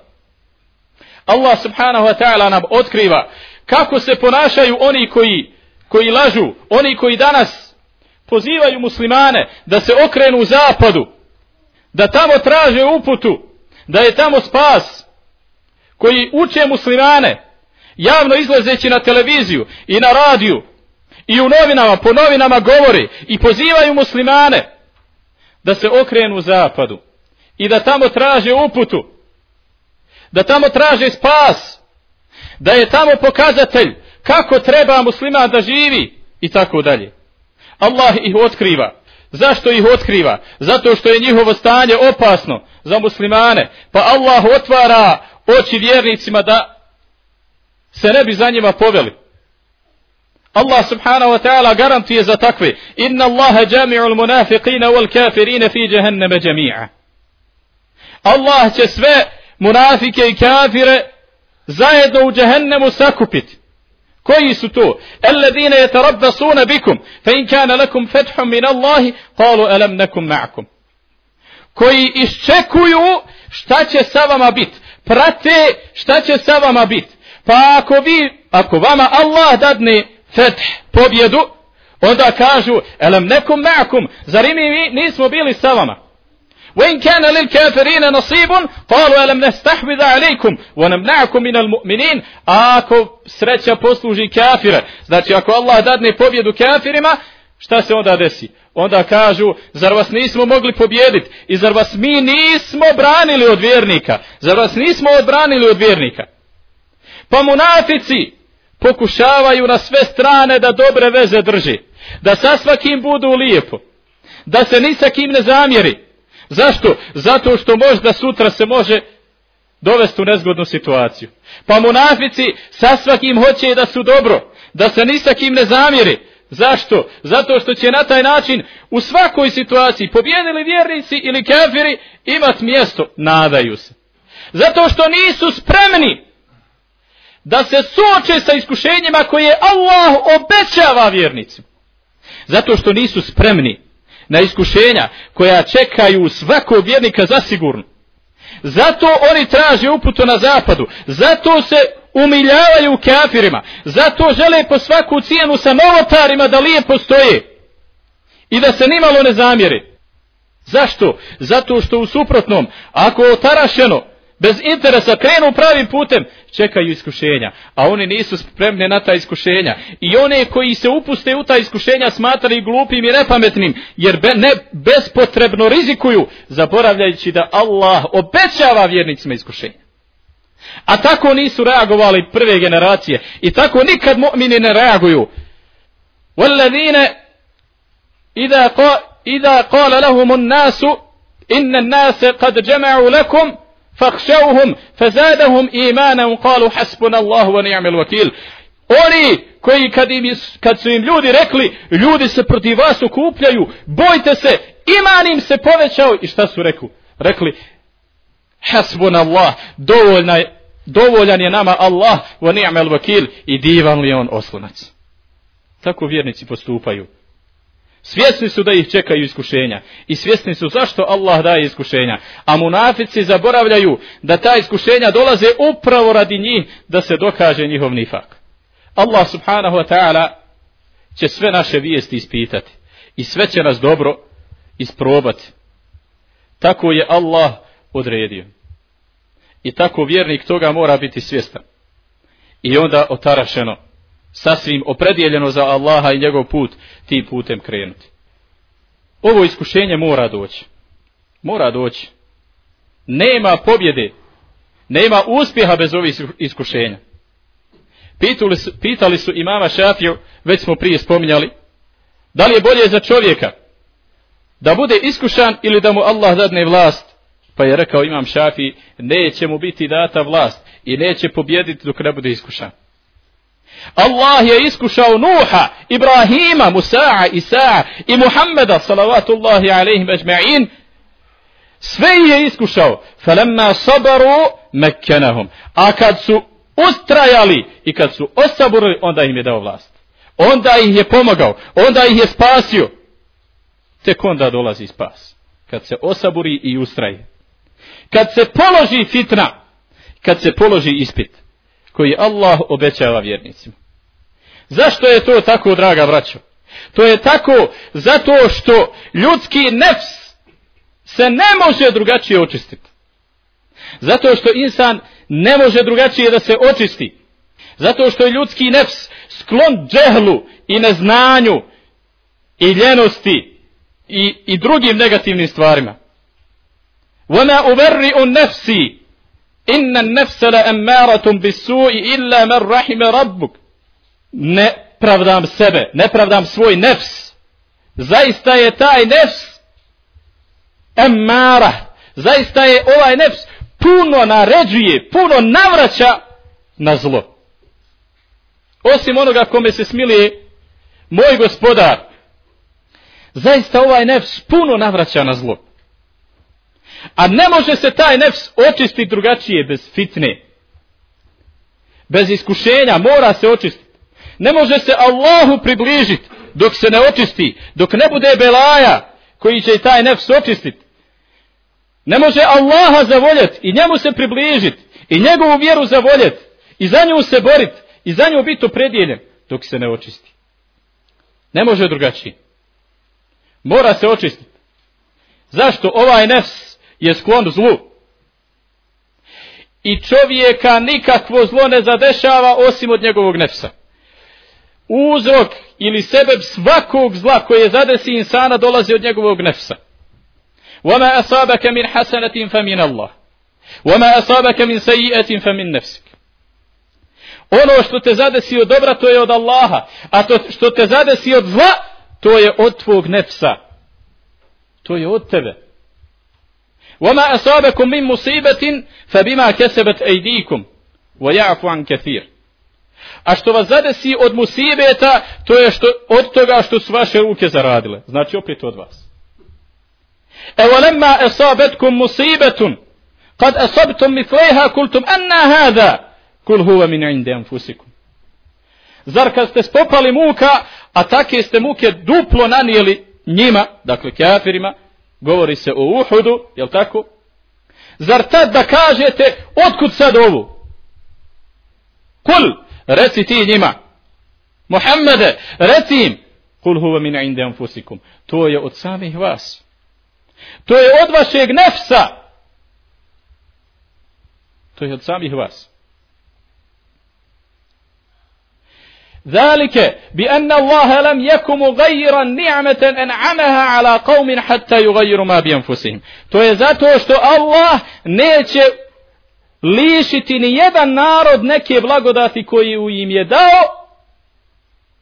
Allah 1.27 1.59
subhanahu 1.63 2.07
wa 2.07 2.15
ta'ala 2.19 2.51
nam 2.51 2.63
otkriva 2.71 3.29
kako 3.67 4.01
se 4.01 4.15
ponašaju 4.15 4.77
oni 4.81 5.09
koji, 5.11 5.53
koji 5.89 6.11
lažu, 6.11 6.55
oni 6.71 6.97
koji 6.97 7.17
danas 7.17 7.75
pozivaju 8.27 8.81
muslimane 8.81 9.49
da 9.67 9.81
se 9.81 9.93
okrenu 10.05 10.39
u 10.39 10.45
zapadu, 10.45 11.07
da 11.93 12.07
tamo 12.07 12.39
traže 12.39 12.85
uputu, 12.85 13.43
da 13.87 14.01
je 14.01 14.15
tamo 14.15 14.41
spas, 14.41 15.07
koji 15.97 16.31
uče 16.33 16.67
muslimane, 16.67 17.43
javno 17.97 18.35
izlazeći 18.35 18.91
na 18.91 19.01
televiziju 19.01 19.67
i 19.87 20.01
na 20.01 20.09
radiju 20.13 20.63
i 21.27 21.41
u 21.41 21.49
novinama, 21.49 21.97
po 21.97 22.13
novinama 22.13 22.61
govori 22.61 23.09
i 23.27 23.39
pozivaju 23.39 23.95
muslimane 23.95 24.73
da 25.63 25.75
se 25.75 25.89
okrenu 25.89 26.37
u 26.37 26.41
zapadu 26.41 27.06
i 27.59 27.69
da 27.69 27.81
tamo 27.81 28.09
traže 28.09 28.53
uputu, 28.55 29.07
da 30.31 30.43
tamo 30.43 30.69
traže 30.69 31.11
spas, 31.11 31.79
da 32.59 32.73
je 32.73 32.89
tamo 32.89 33.13
pokazatelj 33.21 33.95
kako 34.23 34.59
treba 34.59 35.03
muslima 35.03 35.47
da 35.47 35.61
živi 35.61 36.19
i 36.41 36.49
tako 36.49 36.83
dalje. 36.83 37.13
Allah 37.79 38.17
ih 38.23 38.35
otkriva. 38.45 38.95
Zašto 39.31 39.71
ih 39.71 39.85
otkriva? 39.85 40.39
Zato 40.59 40.97
što 40.97 41.09
je 41.09 41.21
njihovo 41.21 41.55
stanje 41.55 41.95
opasno 41.97 42.63
za 42.85 42.99
muslimane. 42.99 43.71
Pa 43.93 44.01
Allah 44.01 44.45
otvara 44.45 45.19
oči 45.47 45.79
vjernicima 45.79 46.43
da 46.43 46.77
se 47.93 48.09
ne 48.09 48.25
bi 48.25 48.33
za 48.33 48.51
njima 48.51 48.73
poveli. 48.73 49.13
Allah 50.53 50.89
subhanahu 50.89 51.33
wa 51.33 51.39
ta'ala 51.39 51.75
garantuje 51.75 52.23
za 52.23 52.37
takve. 52.37 52.77
Inna 52.97 53.25
Allahe 53.25 53.67
jami'ul 53.67 54.15
munafiqina 54.15 54.89
wal 54.89 55.09
kafirina 55.13 55.69
fi 55.69 55.79
jahannama 55.91 56.37
jami'a. 56.37 56.89
Allah 58.27 58.75
će 58.77 58.87
sve 58.87 59.25
munafike 59.59 60.29
i 60.29 60.37
kafire 60.37 61.11
zajedno 61.67 62.27
u 62.27 62.33
džehennemu 62.33 62.91
sakupiti. 62.91 63.57
Koji 64.23 64.55
su 64.55 64.69
to? 64.69 64.99
Alladine 65.23 65.77
yatarabbasuna 65.77 66.67
bikum, 66.67 66.99
fa 67.25 67.31
in 67.31 67.47
kana 67.47 67.77
lakum 67.77 68.09
fathun 68.09 68.49
min 68.49 68.65
Allahi, 68.67 69.13
qalu 69.39 69.75
alam 69.75 69.97
nakum 69.97 70.27
ma'akum. 70.27 70.65
Koji 71.75 72.13
iščekuju 72.15 73.21
šta 73.51 73.85
će 73.85 74.05
sa 74.05 74.25
vama 74.25 74.51
bit. 74.51 74.69
Prate 75.05 75.75
šta 75.95 76.21
će 76.21 76.39
sa 76.39 76.59
vama 76.59 76.87
bit. 76.87 77.05
Pa 77.45 77.55
ako 77.79 77.95
vi, 77.95 78.31
ako 78.51 78.79
vama 78.79 79.09
Allah 79.13 79.61
dadne 79.61 80.07
feth, 80.35 80.63
pobjedu, 80.93 81.49
onda 82.01 82.31
kažu, 82.39 82.81
alam 83.01 83.27
nekum 83.27 83.61
ma'akum, 83.61 84.09
zar 84.27 84.45
mi 84.45 84.91
nismo 85.03 85.29
bili 85.29 85.55
sa 85.55 85.73
vama? 85.73 86.06
وإن 86.76 87.00
كان 87.00 87.26
للكافرين 87.34 88.10
نصيب 88.10 88.52
قالوا 88.90 89.24
ألم 89.24 89.46
نستحوذ 89.46 90.02
عليكم 90.02 90.58
ونمنعكم 90.76 91.44
من 91.44 91.56
المؤمنين 91.56 92.22
ako 92.46 93.20
sreća 93.26 93.76
posluži 93.76 94.30
kafire 94.30 94.82
znači 95.06 95.34
ako 95.34 95.52
Allah 95.52 95.84
dadne 95.84 96.18
pobjedu 96.18 96.54
kafirima 96.58 97.18
šta 97.58 97.82
se 97.82 97.94
onda 97.94 98.16
desi 98.16 98.50
onda 98.74 99.04
kažu 99.04 99.54
zar 99.74 99.94
vas 99.94 100.10
nismo 100.12 100.46
mogli 100.46 100.74
pobjediti 100.74 101.30
i 101.48 101.58
zar 101.58 101.74
vas 101.74 101.96
mi 101.96 102.22
nismo 102.22 102.86
branili 102.98 103.48
od 103.48 103.60
vjernika 103.60 104.18
zar 104.40 104.58
vas 104.58 104.76
nismo 104.76 105.10
odbranili 105.20 105.70
od 105.70 105.78
vjernika 105.78 106.24
pa 107.30 107.44
munafici 107.44 108.32
pokušavaju 108.80 109.68
na 109.68 109.78
sve 109.78 110.00
strane 110.04 110.60
da 110.60 110.72
dobre 110.72 111.10
veze 111.10 111.42
drži 111.42 111.78
da 112.22 112.36
sa 112.36 112.58
svakim 112.58 113.02
budu 113.02 113.28
lijepo 113.28 113.80
da 114.46 114.64
se 114.66 114.82
ni 114.82 114.96
sa 114.96 115.10
kim 115.10 115.32
ne 115.32 115.42
zamjeri 115.42 116.05
Zašto? 116.49 116.97
Zato 117.15 117.57
što 117.57 117.77
možda 117.77 118.13
sutra 118.13 118.51
se 118.51 118.67
može 118.67 119.01
dovesti 119.81 120.23
u 120.23 120.25
nezgodnu 120.25 120.65
situaciju. 120.65 121.29
Pa 121.67 121.81
munafici 121.81 122.45
sa 122.71 122.97
svakim 122.97 123.45
hoće 123.45 123.75
da 123.75 123.87
su 123.87 124.03
dobro, 124.03 124.53
da 124.73 124.89
se 124.89 125.05
ni 125.05 125.19
sa 125.19 125.35
kim 125.35 125.55
ne 125.55 125.65
zamjeri. 125.65 126.19
Zašto? 126.51 127.09
Zato 127.23 127.61
što 127.61 127.75
će 127.75 127.91
na 127.91 128.05
taj 128.05 128.23
način 128.23 128.63
u 128.91 129.01
svakoj 129.01 129.51
situaciji 129.51 130.11
pobjedili 130.11 130.65
vjernici 130.65 131.17
ili 131.17 131.45
kafiri 131.45 131.99
imat 132.25 132.61
mjesto, 132.61 133.09
nadaju 133.17 133.77
se. 133.77 133.95
Zato 134.53 134.89
što 134.89 135.03
nisu 135.09 135.51
spremni 135.51 136.27
da 137.45 137.65
se 137.65 137.83
suoče 137.83 138.41
sa 138.41 138.53
iskušenjima 138.53 139.25
koje 139.31 139.59
Allah 139.61 140.17
obećava 140.37 141.09
vjernicima. 141.09 141.69
Zato 142.47 142.77
što 142.77 142.93
nisu 142.93 143.21
spremni 143.21 143.86
na 144.29 144.41
iskušenja 144.41 145.09
koja 145.35 145.63
čekaju 145.63 146.29
svakog 146.29 146.85
vjernika 146.85 147.27
zasigurno. 147.27 147.83
Zato 148.63 149.07
oni 149.31 149.47
traže 149.47 149.91
uputu 149.91 150.27
na 150.27 150.39
zapadu. 150.39 150.87
Zato 151.07 151.63
se 151.63 151.77
umiljavaju 152.13 152.99
kafirima. 153.05 153.63
Zato 153.85 154.33
žele 154.33 154.65
po 154.69 154.79
svaku 154.79 155.21
cijenu 155.21 155.57
sa 155.57 155.75
novotarima 155.75 156.49
da 156.49 156.59
lijepo 156.59 156.99
stoje. 156.99 157.57
I 158.51 158.61
da 158.61 158.73
se 158.73 158.85
nimalo 158.87 159.23
ne 159.23 159.33
zamjeri. 159.33 159.97
Zašto? 160.65 161.19
Zato 161.39 161.81
što 161.81 161.99
u 161.99 162.07
suprotnom, 162.07 162.67
ako 162.93 163.23
otarašeno, 163.23 164.03
bez 164.40 164.62
interesa 164.64 165.16
krenu 165.16 165.52
pravim 165.52 165.88
putem, 165.88 166.26
čekaju 166.52 166.92
iskušenja, 166.92 167.52
a 167.76 167.90
oni 167.90 168.08
nisu 168.08 168.38
spremni 168.38 168.88
na 168.88 169.00
ta 169.00 169.14
iskušenja. 169.14 169.76
I 170.00 170.18
one 170.18 170.46
koji 170.46 170.76
se 170.76 170.90
upuste 170.90 171.36
u 171.36 171.44
ta 171.44 171.58
iskušenja 171.58 172.10
smatrali 172.10 172.62
glupim 172.62 173.06
i 173.06 173.12
nepametnim, 173.12 173.74
jer 173.98 174.20
be, 174.20 174.34
ne 174.36 174.50
bespotrebno 174.72 175.70
rizikuju, 175.70 176.28
zaboravljajući 176.48 177.32
da 177.32 177.50
Allah 177.52 178.06
obećava 178.14 178.86
vjernicima 178.86 179.34
iskušenja. 179.34 179.82
A 180.86 180.98
tako 180.98 181.34
nisu 181.34 181.64
reagovali 181.64 182.30
prve 182.32 182.60
generacije 182.60 183.20
i 183.42 183.52
tako 183.52 183.84
nikad 183.84 184.18
mu'mini 184.18 184.60
ne 184.60 184.74
reaguju. 184.74 185.28
وَالَّذِينَ 186.38 187.08
إِذَا 188.38 188.68
قَالَ, 188.68 189.12
إذا 189.28 189.62
قال 189.62 190.02
لهم 190.02 190.34
الناس 190.34 190.84
إن 191.52 191.76
الناس 191.76 192.26
قد 192.26 192.64
جمعوا 192.64 193.10
لكم 193.10 193.56
فاخشوهم 193.96 194.76
فزادهم 194.96 195.70
ايمانا 195.74 196.26
وقالوا 196.26 196.70
حسبنا 196.70 197.20
الله 197.20 197.50
ونعم 197.50 197.86
الوكيل 197.86 198.32
oni 198.90 199.38
koji 199.62 199.92
kad, 199.92 200.12
im, 200.12 200.36
kad 200.60 200.80
su 200.80 200.90
im 200.90 201.04
ljudi 201.04 201.32
rekli 201.32 201.78
ljudi 201.92 202.28
se 202.28 202.44
protiv 202.44 202.78
vas 202.78 203.04
okupljaju 203.04 203.68
bojte 203.86 204.36
se 204.36 204.58
iman 205.00 205.34
im 205.34 205.40
se 205.40 205.58
povećao 205.58 206.18
i 206.22 206.28
šta 206.28 206.48
su 206.48 206.64
rekli 206.64 206.90
rekli 207.20 207.58
hasbun 208.60 209.16
Allah 209.16 209.54
dovoljna 209.78 210.38
je, 210.38 210.60
dovoljan 210.86 211.42
je 211.42 211.50
nama 211.50 211.76
Allah 211.80 212.20
wa 212.42 212.54
ni'mal 212.54 212.90
wakil 212.90 213.26
i 213.46 213.58
divan 213.58 214.00
li 214.00 214.14
on 214.14 214.28
oslonac 214.32 214.92
tako 215.82 216.06
vjernici 216.06 216.46
postupaju 216.46 217.08
Svjesni 218.09 218.49
su 218.49 218.63
da 218.63 218.73
ih 218.73 218.91
čekaju 218.91 219.23
iskušenja 219.25 219.81
i 220.07 220.17
svjesni 220.17 220.55
su 220.55 220.69
zašto 220.69 221.05
Allah 221.09 221.43
daje 221.43 221.63
iskušenja. 221.63 222.19
A 222.45 222.57
munafici 222.57 223.23
zaboravljaju 223.23 223.99
da 224.23 224.37
ta 224.37 224.57
iskušenja 224.57 225.11
dolaze 225.11 225.47
upravo 225.73 226.13
radi 226.13 226.39
njih 226.39 226.65
da 226.89 227.01
se 227.01 227.17
dokaže 227.17 227.67
njihov 227.67 227.95
nifak. 227.95 228.37
Allah 228.95 229.29
subhanahu 229.29 229.77
wa 229.77 229.89
ta'ala 229.89 230.29
će 231.19 231.29
sve 231.29 231.51
naše 231.51 231.79
vijesti 231.79 232.17
ispitati 232.17 232.73
i 233.17 233.25
sve 233.25 233.47
će 233.47 233.63
nas 233.63 233.81
dobro 233.81 234.19
isprobati. 234.79 235.45
Tako 236.59 236.93
je 236.93 237.07
Allah 237.09 237.53
odredio. 237.93 238.45
I 239.63 239.73
tako 239.73 240.05
vjernik 240.05 240.45
toga 240.45 240.73
mora 240.73 240.97
biti 240.97 241.21
svjestan. 241.21 241.63
I 242.63 242.79
onda 242.79 243.07
otarašeno 243.11 243.86
sasvim 244.37 244.83
opredjeljeno 244.87 245.51
za 245.51 245.65
Allaha 245.65 246.13
i 246.13 246.19
njegov 246.19 246.45
put, 246.45 246.71
ti 247.07 247.27
putem 247.31 247.61
krenuti. 247.61 248.07
Ovo 249.23 249.45
iskušenje 249.45 249.97
mora 249.97 250.29
doći. 250.29 250.65
Mora 251.43 251.71
doći. 251.71 252.09
Nema 253.07 253.57
pobjede. 253.57 254.13
Nema 254.89 255.23
uspjeha 255.27 255.77
bez 255.77 255.95
ovih 255.95 256.21
iskušenja. 256.39 256.99
Pitali 258.19 258.57
su, 258.57 258.81
pitali 258.81 259.19
su 259.19 259.33
imama 259.35 259.69
Šafiju, 259.69 260.17
već 260.45 260.61
smo 260.61 260.75
prije 260.75 260.99
spominjali, 260.99 261.51
da 262.35 262.47
li 262.47 262.55
je 262.55 262.61
bolje 262.61 262.89
za 262.89 263.01
čovjeka 263.01 263.51
da 264.61 264.75
bude 264.75 264.95
iskušan 265.03 265.57
ili 265.63 265.81
da 265.81 265.93
mu 265.93 266.01
Allah 266.01 266.37
dadne 266.37 266.65
vlast? 266.65 267.17
Pa 267.55 267.65
je 267.65 267.77
rekao 267.77 268.05
imam 268.05 268.27
Šafiji, 268.27 268.75
neće 268.99 269.47
mu 269.47 269.59
biti 269.59 269.89
data 269.89 270.23
vlast 270.23 270.67
i 270.85 270.97
neće 270.97 271.29
pobjediti 271.29 271.87
dok 271.87 272.01
ne 272.01 272.13
bude 272.13 272.31
iskušan. 272.31 272.71
Allah 273.95 274.49
je 274.49 274.67
iskušao 274.67 275.19
Nuha, 275.19 275.69
Ibrahima, 275.89 276.71
Musa'a, 276.71 277.29
Isa'a 277.33 277.83
i 278.07 278.17
Muhammeda, 278.17 278.79
salavatullahi 278.79 279.71
alaihim 279.71 280.09
ajma'in, 280.09 280.67
sve 281.81 282.09
je 282.09 282.47
iskušao. 282.47 283.03
Falemma 283.25 283.75
sabaru 283.75 284.51
mekkenahum. 284.73 285.49
A 285.75 285.93
kad 285.93 286.21
su 286.21 286.43
ustrajali 286.77 287.65
i 287.85 287.93
kad 287.93 288.15
su 288.15 288.29
osaburili, 288.35 288.99
onda 289.03 289.23
im 289.23 289.37
je 289.37 289.43
dao 289.43 289.61
vlast. 289.61 289.93
Onda 290.37 290.71
ih 290.85 290.97
je 290.97 291.05
pomogao, 291.05 291.57
onda 291.75 292.05
ih 292.07 292.19
je 292.19 292.27
spasio. 292.27 292.91
Tek 294.03 294.25
onda 294.25 294.51
dolazi 294.51 294.87
spas. 294.87 295.37
Kad 295.71 295.87
se 295.87 295.95
osaburi 296.03 296.61
i 296.63 296.79
ustraje. 296.79 297.27
Kad 298.13 298.27
se 298.35 298.45
položi 298.45 299.05
fitna, 299.05 299.51
kad 300.23 300.41
se 300.41 300.53
položi 300.53 300.91
ispit 300.91 301.46
koji 301.97 302.15
Allah 302.19 302.61
obećava 302.69 303.21
vjernicima. 303.21 303.75
Zašto 304.69 305.07
je 305.07 305.25
to 305.25 305.41
tako, 305.41 305.75
draga 305.75 306.07
braćo? 306.07 306.39
To 306.93 307.05
je 307.05 307.17
tako 307.17 307.69
zato 307.95 308.49
što 308.49 308.95
ljudski 309.15 309.71
nefs 309.71 310.35
se 311.05 311.31
ne 311.31 311.67
može 311.67 311.91
drugačije 311.91 312.41
očistiti. 312.41 312.91
Zato 314.01 314.37
što 314.37 314.49
insan 314.55 315.01
ne 315.29 315.59
može 315.59 315.83
drugačije 315.83 316.31
da 316.31 316.39
se 316.39 316.57
očisti. 316.71 317.17
Zato 317.77 318.11
što 318.11 318.25
je 318.27 318.33
ljudski 318.33 318.71
nefs 318.71 319.09
sklon 319.29 319.89
džehlu 319.89 320.43
i 320.67 320.79
neznanju 320.79 321.63
i 322.59 322.67
ljenosti 322.67 323.59
i, 324.09 324.35
i 324.47 324.59
drugim 324.59 324.97
negativnim 324.97 325.49
stvarima. 325.49 325.95
Vona 327.29 327.63
uverri 327.73 328.13
u 328.23 328.27
nefsi 328.27 329.06
inna 329.67 330.03
nefse 330.03 330.51
la 330.51 330.67
emmaratum 330.67 331.41
bisu'i 331.41 332.15
illa 332.15 332.47
men 332.47 332.69
rahime 332.69 333.11
rabbuk. 333.11 333.57
Ne 334.33 334.73
pravdam 335.01 335.47
sebe, 335.47 335.91
ne 335.95 336.09
pravdam 336.09 336.47
svoj 336.47 336.77
nefs. 336.77 337.33
Zaista 337.97 338.55
je 338.55 338.71
taj 338.71 339.05
nefs 339.05 339.61
emmara. 340.97 341.73
Zaista 342.17 342.65
je 342.65 342.85
ovaj 342.97 343.17
nefs 343.17 343.39
puno 343.79 344.25
naređuje, 344.25 345.11
puno 345.11 345.41
navraća 345.41 346.19
na 346.77 346.97
zlo. 346.97 347.37
Osim 348.95 349.17
onoga 349.17 349.45
kome 349.45 349.73
se 349.73 349.85
smilije 349.85 350.47
moj 351.11 351.37
gospodar. 351.39 351.99
Zaista 353.35 353.81
ovaj 353.81 354.05
nefs 354.05 354.41
puno 354.41 354.77
navraća 354.77 355.25
na 355.25 355.33
zlo. 355.33 355.66
A 357.15 357.27
ne 357.27 357.49
može 357.49 357.77
se 357.77 357.91
taj 357.91 358.19
nefs 358.19 358.51
očistiti 358.57 359.07
drugačije 359.07 359.65
bez 359.65 359.91
fitne. 359.95 360.43
Bez 362.09 362.31
iskušenja 362.31 362.99
mora 362.99 363.35
se 363.35 363.49
očistiti. 363.49 363.87
Ne 364.39 364.53
može 364.53 364.79
se 364.79 364.93
Allahu 364.99 365.63
približiti 365.63 366.29
dok 366.55 366.75
se 366.75 366.91
ne 366.91 366.99
očisti, 367.01 367.57
dok 367.75 367.93
ne 367.93 368.09
bude 368.11 368.29
belaja 368.39 369.15
koji 369.39 369.63
će 369.63 369.79
taj 369.79 370.03
nefs 370.03 370.31
očistiti. 370.31 370.79
Ne 372.05 372.19
može 372.19 372.41
Allaha 372.41 373.05
zavoljeti 373.05 373.59
i 373.63 373.73
njemu 373.73 373.99
se 373.99 374.13
približiti 374.13 374.83
i 375.09 375.19
njegovu 375.19 375.59
vjeru 375.59 375.87
zavoljeti 375.87 376.47
I 376.79 376.89
za 376.89 377.05
nju 377.05 377.23
se 377.23 377.41
boriti 377.41 377.77
I 378.05 378.13
za 378.13 378.29
nju 378.29 378.43
biti 378.43 378.67
opredjeljen. 378.67 379.19
Dok 379.49 379.65
se 379.65 379.79
ne 379.79 379.89
očisti. 379.93 380.33
Ne 381.53 381.65
može 381.65 381.89
drugačije. 381.89 382.35
Mora 383.63 383.95
se 383.95 384.09
očistiti. 384.09 384.51
Zašto? 385.51 385.91
Ovaj 385.95 386.27
nefs 386.27 386.76
je 387.00 387.14
sklon 387.14 387.52
zlu. 387.52 387.78
I 389.84 390.02
čovjeka 390.02 390.80
nikakvo 390.80 391.46
zlo 391.46 391.68
ne 391.68 391.82
zadešava 391.82 392.56
osim 392.68 392.90
od 392.90 393.02
njegovog 393.02 393.38
nefsa. 393.38 393.70
Uzrok 394.88 395.48
ili 395.80 396.02
sebe 396.02 396.32
svakog 396.42 397.16
zla 397.16 397.40
koje 397.40 397.70
zadesi 397.70 398.12
insana 398.12 398.58
dolazi 398.58 398.94
od 398.94 399.02
njegovog 399.02 399.42
nefsa. 399.42 399.76
وما 400.84 401.20
أصابك 401.20 401.66
من 401.66 401.88
حسنة 401.88 402.48
فمن 402.50 402.82
الله 402.82 403.10
وما 403.86 404.18
أصابك 404.18 404.62
من 404.62 404.80
سيئة 404.80 405.40
فمن 405.40 405.72
نفسك 405.72 406.02
ono 407.52 407.84
što 407.84 408.00
te 408.00 408.16
zadesi 408.16 408.62
od 408.62 408.68
dobra 408.68 408.94
to 408.94 409.10
je 409.10 409.22
od 409.22 409.32
Allaha 409.32 409.88
a 410.12 410.24
to 410.24 410.38
što 410.50 410.70
te 410.70 410.88
zadesi 410.88 411.36
od 411.36 411.46
zla 411.46 411.72
to 412.20 412.38
je 412.38 412.52
od 412.58 412.78
tvog 412.78 413.08
nefsa 413.08 413.56
to 414.84 414.98
je 414.98 415.08
od 415.08 415.30
tebe 415.30 415.56
وما 417.00 417.36
أصابكم 417.36 417.90
من 417.90 418.04
مصيبة 418.04 418.84
فبما 419.08 419.52
كسبت 419.52 420.02
أيديكم 420.02 420.64
ويعفو 421.20 421.68
عن 421.68 421.84
كثير 421.84 422.32
A 423.24 423.36
što 423.36 423.54
vas 423.54 423.68
zadesi 423.68 424.16
od 424.20 424.36
musibeta, 424.36 425.22
to 425.46 425.54
je 425.54 425.72
što, 425.72 425.88
od 426.10 426.34
toga 426.34 426.62
što 426.62 426.80
su 426.80 426.94
vaše 426.94 427.20
ruke 427.20 427.48
zaradile. 427.50 428.02
Znači 428.08 428.38
opet 428.38 428.64
od 428.64 428.76
vas. 428.76 429.12
أولما 430.60 431.26
أصابتكم 431.26 432.00
مصيبة 432.00 432.78
قد 433.40 433.56
أصبتم 433.56 434.16
مثليها 434.16 434.68
قلتم 434.68 435.04
أن 435.06 435.32
هذا 435.32 436.00
قل 436.46 436.62
هو 436.62 436.88
من 436.88 437.04
عند 437.04 437.30
أنفسكم 437.30 437.86
Zar 439.06 439.34
kad 439.34 439.50
ste 439.50 439.64
spopali 439.64 440.12
muka, 440.12 440.50
a 440.94 441.04
take 441.04 441.44
ste 441.44 441.60
muke 441.60 441.92
duplo 441.92 442.48
nanijeli 442.48 443.06
njima, 443.28 443.66
dakle 443.84 444.12
kafirima, 444.12 444.74
govori 445.21 445.57
se 445.57 445.73
o 445.73 446.01
Uhudu, 446.01 446.47
jel 446.57 446.69
tako? 446.69 447.05
Zar 447.99 448.23
tad 448.23 448.53
da 448.53 448.65
kažete, 448.65 449.45
otkud 449.67 449.93
sad 449.93 450.17
ovu? 450.17 450.57
Kul, 452.23 452.65
reci 452.87 453.25
ti 453.25 453.47
njima. 453.47 453.75
Muhammede, 454.69 455.39
reci 455.59 456.05
im. 456.07 456.19
Kul 456.63 456.81
huva 456.81 457.01
min 457.01 457.17
inde 457.17 457.43
anfusikum. 457.43 458.01
To 458.27 458.49
je 458.49 458.61
od 458.61 458.77
samih 458.77 459.19
vas. 459.19 459.65
To 460.65 460.79
je 460.79 460.91
od 461.03 461.15
vašeg 461.15 461.49
nefsa. 461.49 462.07
To 464.75 464.85
je 464.85 464.95
od 464.95 465.03
samih 465.03 465.35
vas. 465.35 465.71
ذلك 469.28 469.98
بأن 470.16 470.52
الله 470.52 471.02
لم 471.02 471.26
يكن 471.26 471.60
مغيرا 471.60 472.24
نعمة 472.24 472.94
أنعمها 472.98 473.62
على 473.62 473.98
قوم 474.06 474.40
حتى 474.40 474.84
يغيروا 474.84 475.26
ما 475.26 475.40
بأنفسهم 475.40 476.02
to 476.30 476.42
je 476.42 476.56
zato 476.56 477.00
što 477.00 477.14
Allah 477.22 477.80
neće 478.04 478.62
lišiti 479.64 480.40
ni 480.40 480.56
jedan 480.56 480.94
narod 480.94 481.44
neke 481.44 481.82
blagodati 481.82 482.46
koji 482.46 482.78
u 482.78 482.90
im 482.90 483.12
je 483.12 483.24
dao 483.24 483.62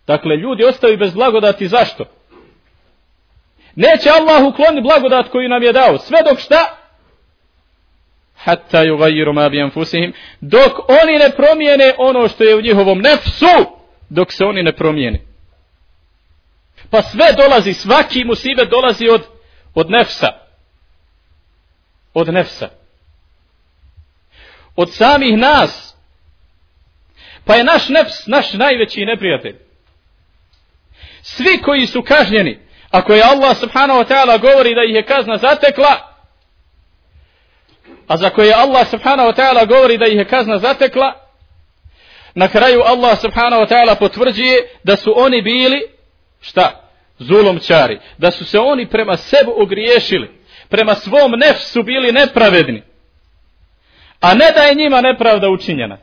dakle 0.08 0.36
ljudi 0.36 0.63
ostaju 0.63 0.98
bez 0.98 1.13
blagodati 1.13 1.67
zašto 1.67 2.05
Neće 3.75 4.10
Allah 4.10 4.48
ukloni 4.48 4.81
blagodat 4.81 5.29
koju 5.29 5.50
nam 5.50 5.63
je 5.63 5.74
dao. 5.74 5.98
Sve 5.98 6.17
dok 6.29 6.39
šta? 6.39 6.65
Hatta 8.36 8.84
yugayiru 8.84 9.34
ma 9.34 9.50
bi 9.50 9.62
anfusihim. 9.62 10.13
Dok 10.41 10.72
oni 11.03 11.17
ne 11.17 11.29
promijene 11.29 11.93
ono 11.98 12.27
što 12.27 12.43
je 12.43 12.55
u 12.55 12.62
njihovom 12.62 13.00
nefsu. 13.00 13.79
Dok 14.14 14.33
se 14.33 14.44
oni 14.44 14.62
ne 14.62 14.76
promijene. 14.76 15.21
Pa 16.90 17.02
sve 17.02 17.33
dolazi, 17.33 17.75
svaki 17.75 18.25
musibet 18.25 18.68
dolazi 18.71 19.09
od, 19.09 19.23
od 19.75 19.90
nefsa. 19.90 20.28
Od 22.14 22.29
nefsa. 22.29 22.68
Od 24.77 24.94
samih 24.94 25.38
nas. 25.38 25.96
Pa 27.44 27.55
je 27.55 27.64
naš 27.64 27.88
nefs, 27.88 28.27
naš 28.27 28.53
najveći 28.53 29.05
neprijatelj. 29.05 29.57
Svi 31.22 31.62
koji 31.62 31.87
su 31.87 32.03
kažnjeni, 32.03 32.64
Ako 32.94 33.11
je 33.14 33.22
Allah 33.22 33.57
subhanahu 33.57 34.00
wa 34.00 34.07
ta'ala 34.07 34.38
govori 34.38 34.74
da 34.74 34.85
ih 34.85 34.94
je 34.94 35.03
kazna 35.03 35.37
zatekla, 35.37 36.14
a 38.07 38.16
za 38.16 38.31
koje 38.31 38.55
Allah 38.55 38.87
subhanahu 38.90 39.29
wa 39.29 39.37
ta'ala 39.37 39.66
govori 39.66 39.98
da 39.98 40.07
ih 40.07 40.16
je 40.16 40.29
kazna 40.29 40.59
zatekla, 40.59 41.23
na 42.35 42.49
kraju 42.49 42.83
Allah 42.83 43.20
subhanahu 43.20 43.62
wa 43.62 43.68
ta'ala 43.68 43.94
potvrđuje 43.94 44.68
da 44.85 44.97
su 44.97 45.12
oni 45.16 45.42
bili, 45.42 45.83
šta? 46.40 46.81
Zulomčari. 47.18 48.01
Da 48.18 48.31
su 48.31 48.44
se 48.44 48.59
oni 48.59 48.87
prema 48.87 49.16
sebu 49.16 49.53
ogriješili. 49.57 50.31
Prema 50.68 50.94
svom 50.94 51.31
nefsu 51.31 51.83
bili 51.83 52.12
nepravedni. 52.12 52.83
A 54.20 54.35
ne 54.35 54.53
da 54.55 54.62
je 54.62 54.75
njima 54.75 55.01
nepravda 55.01 55.49
učinjena. 55.49 55.99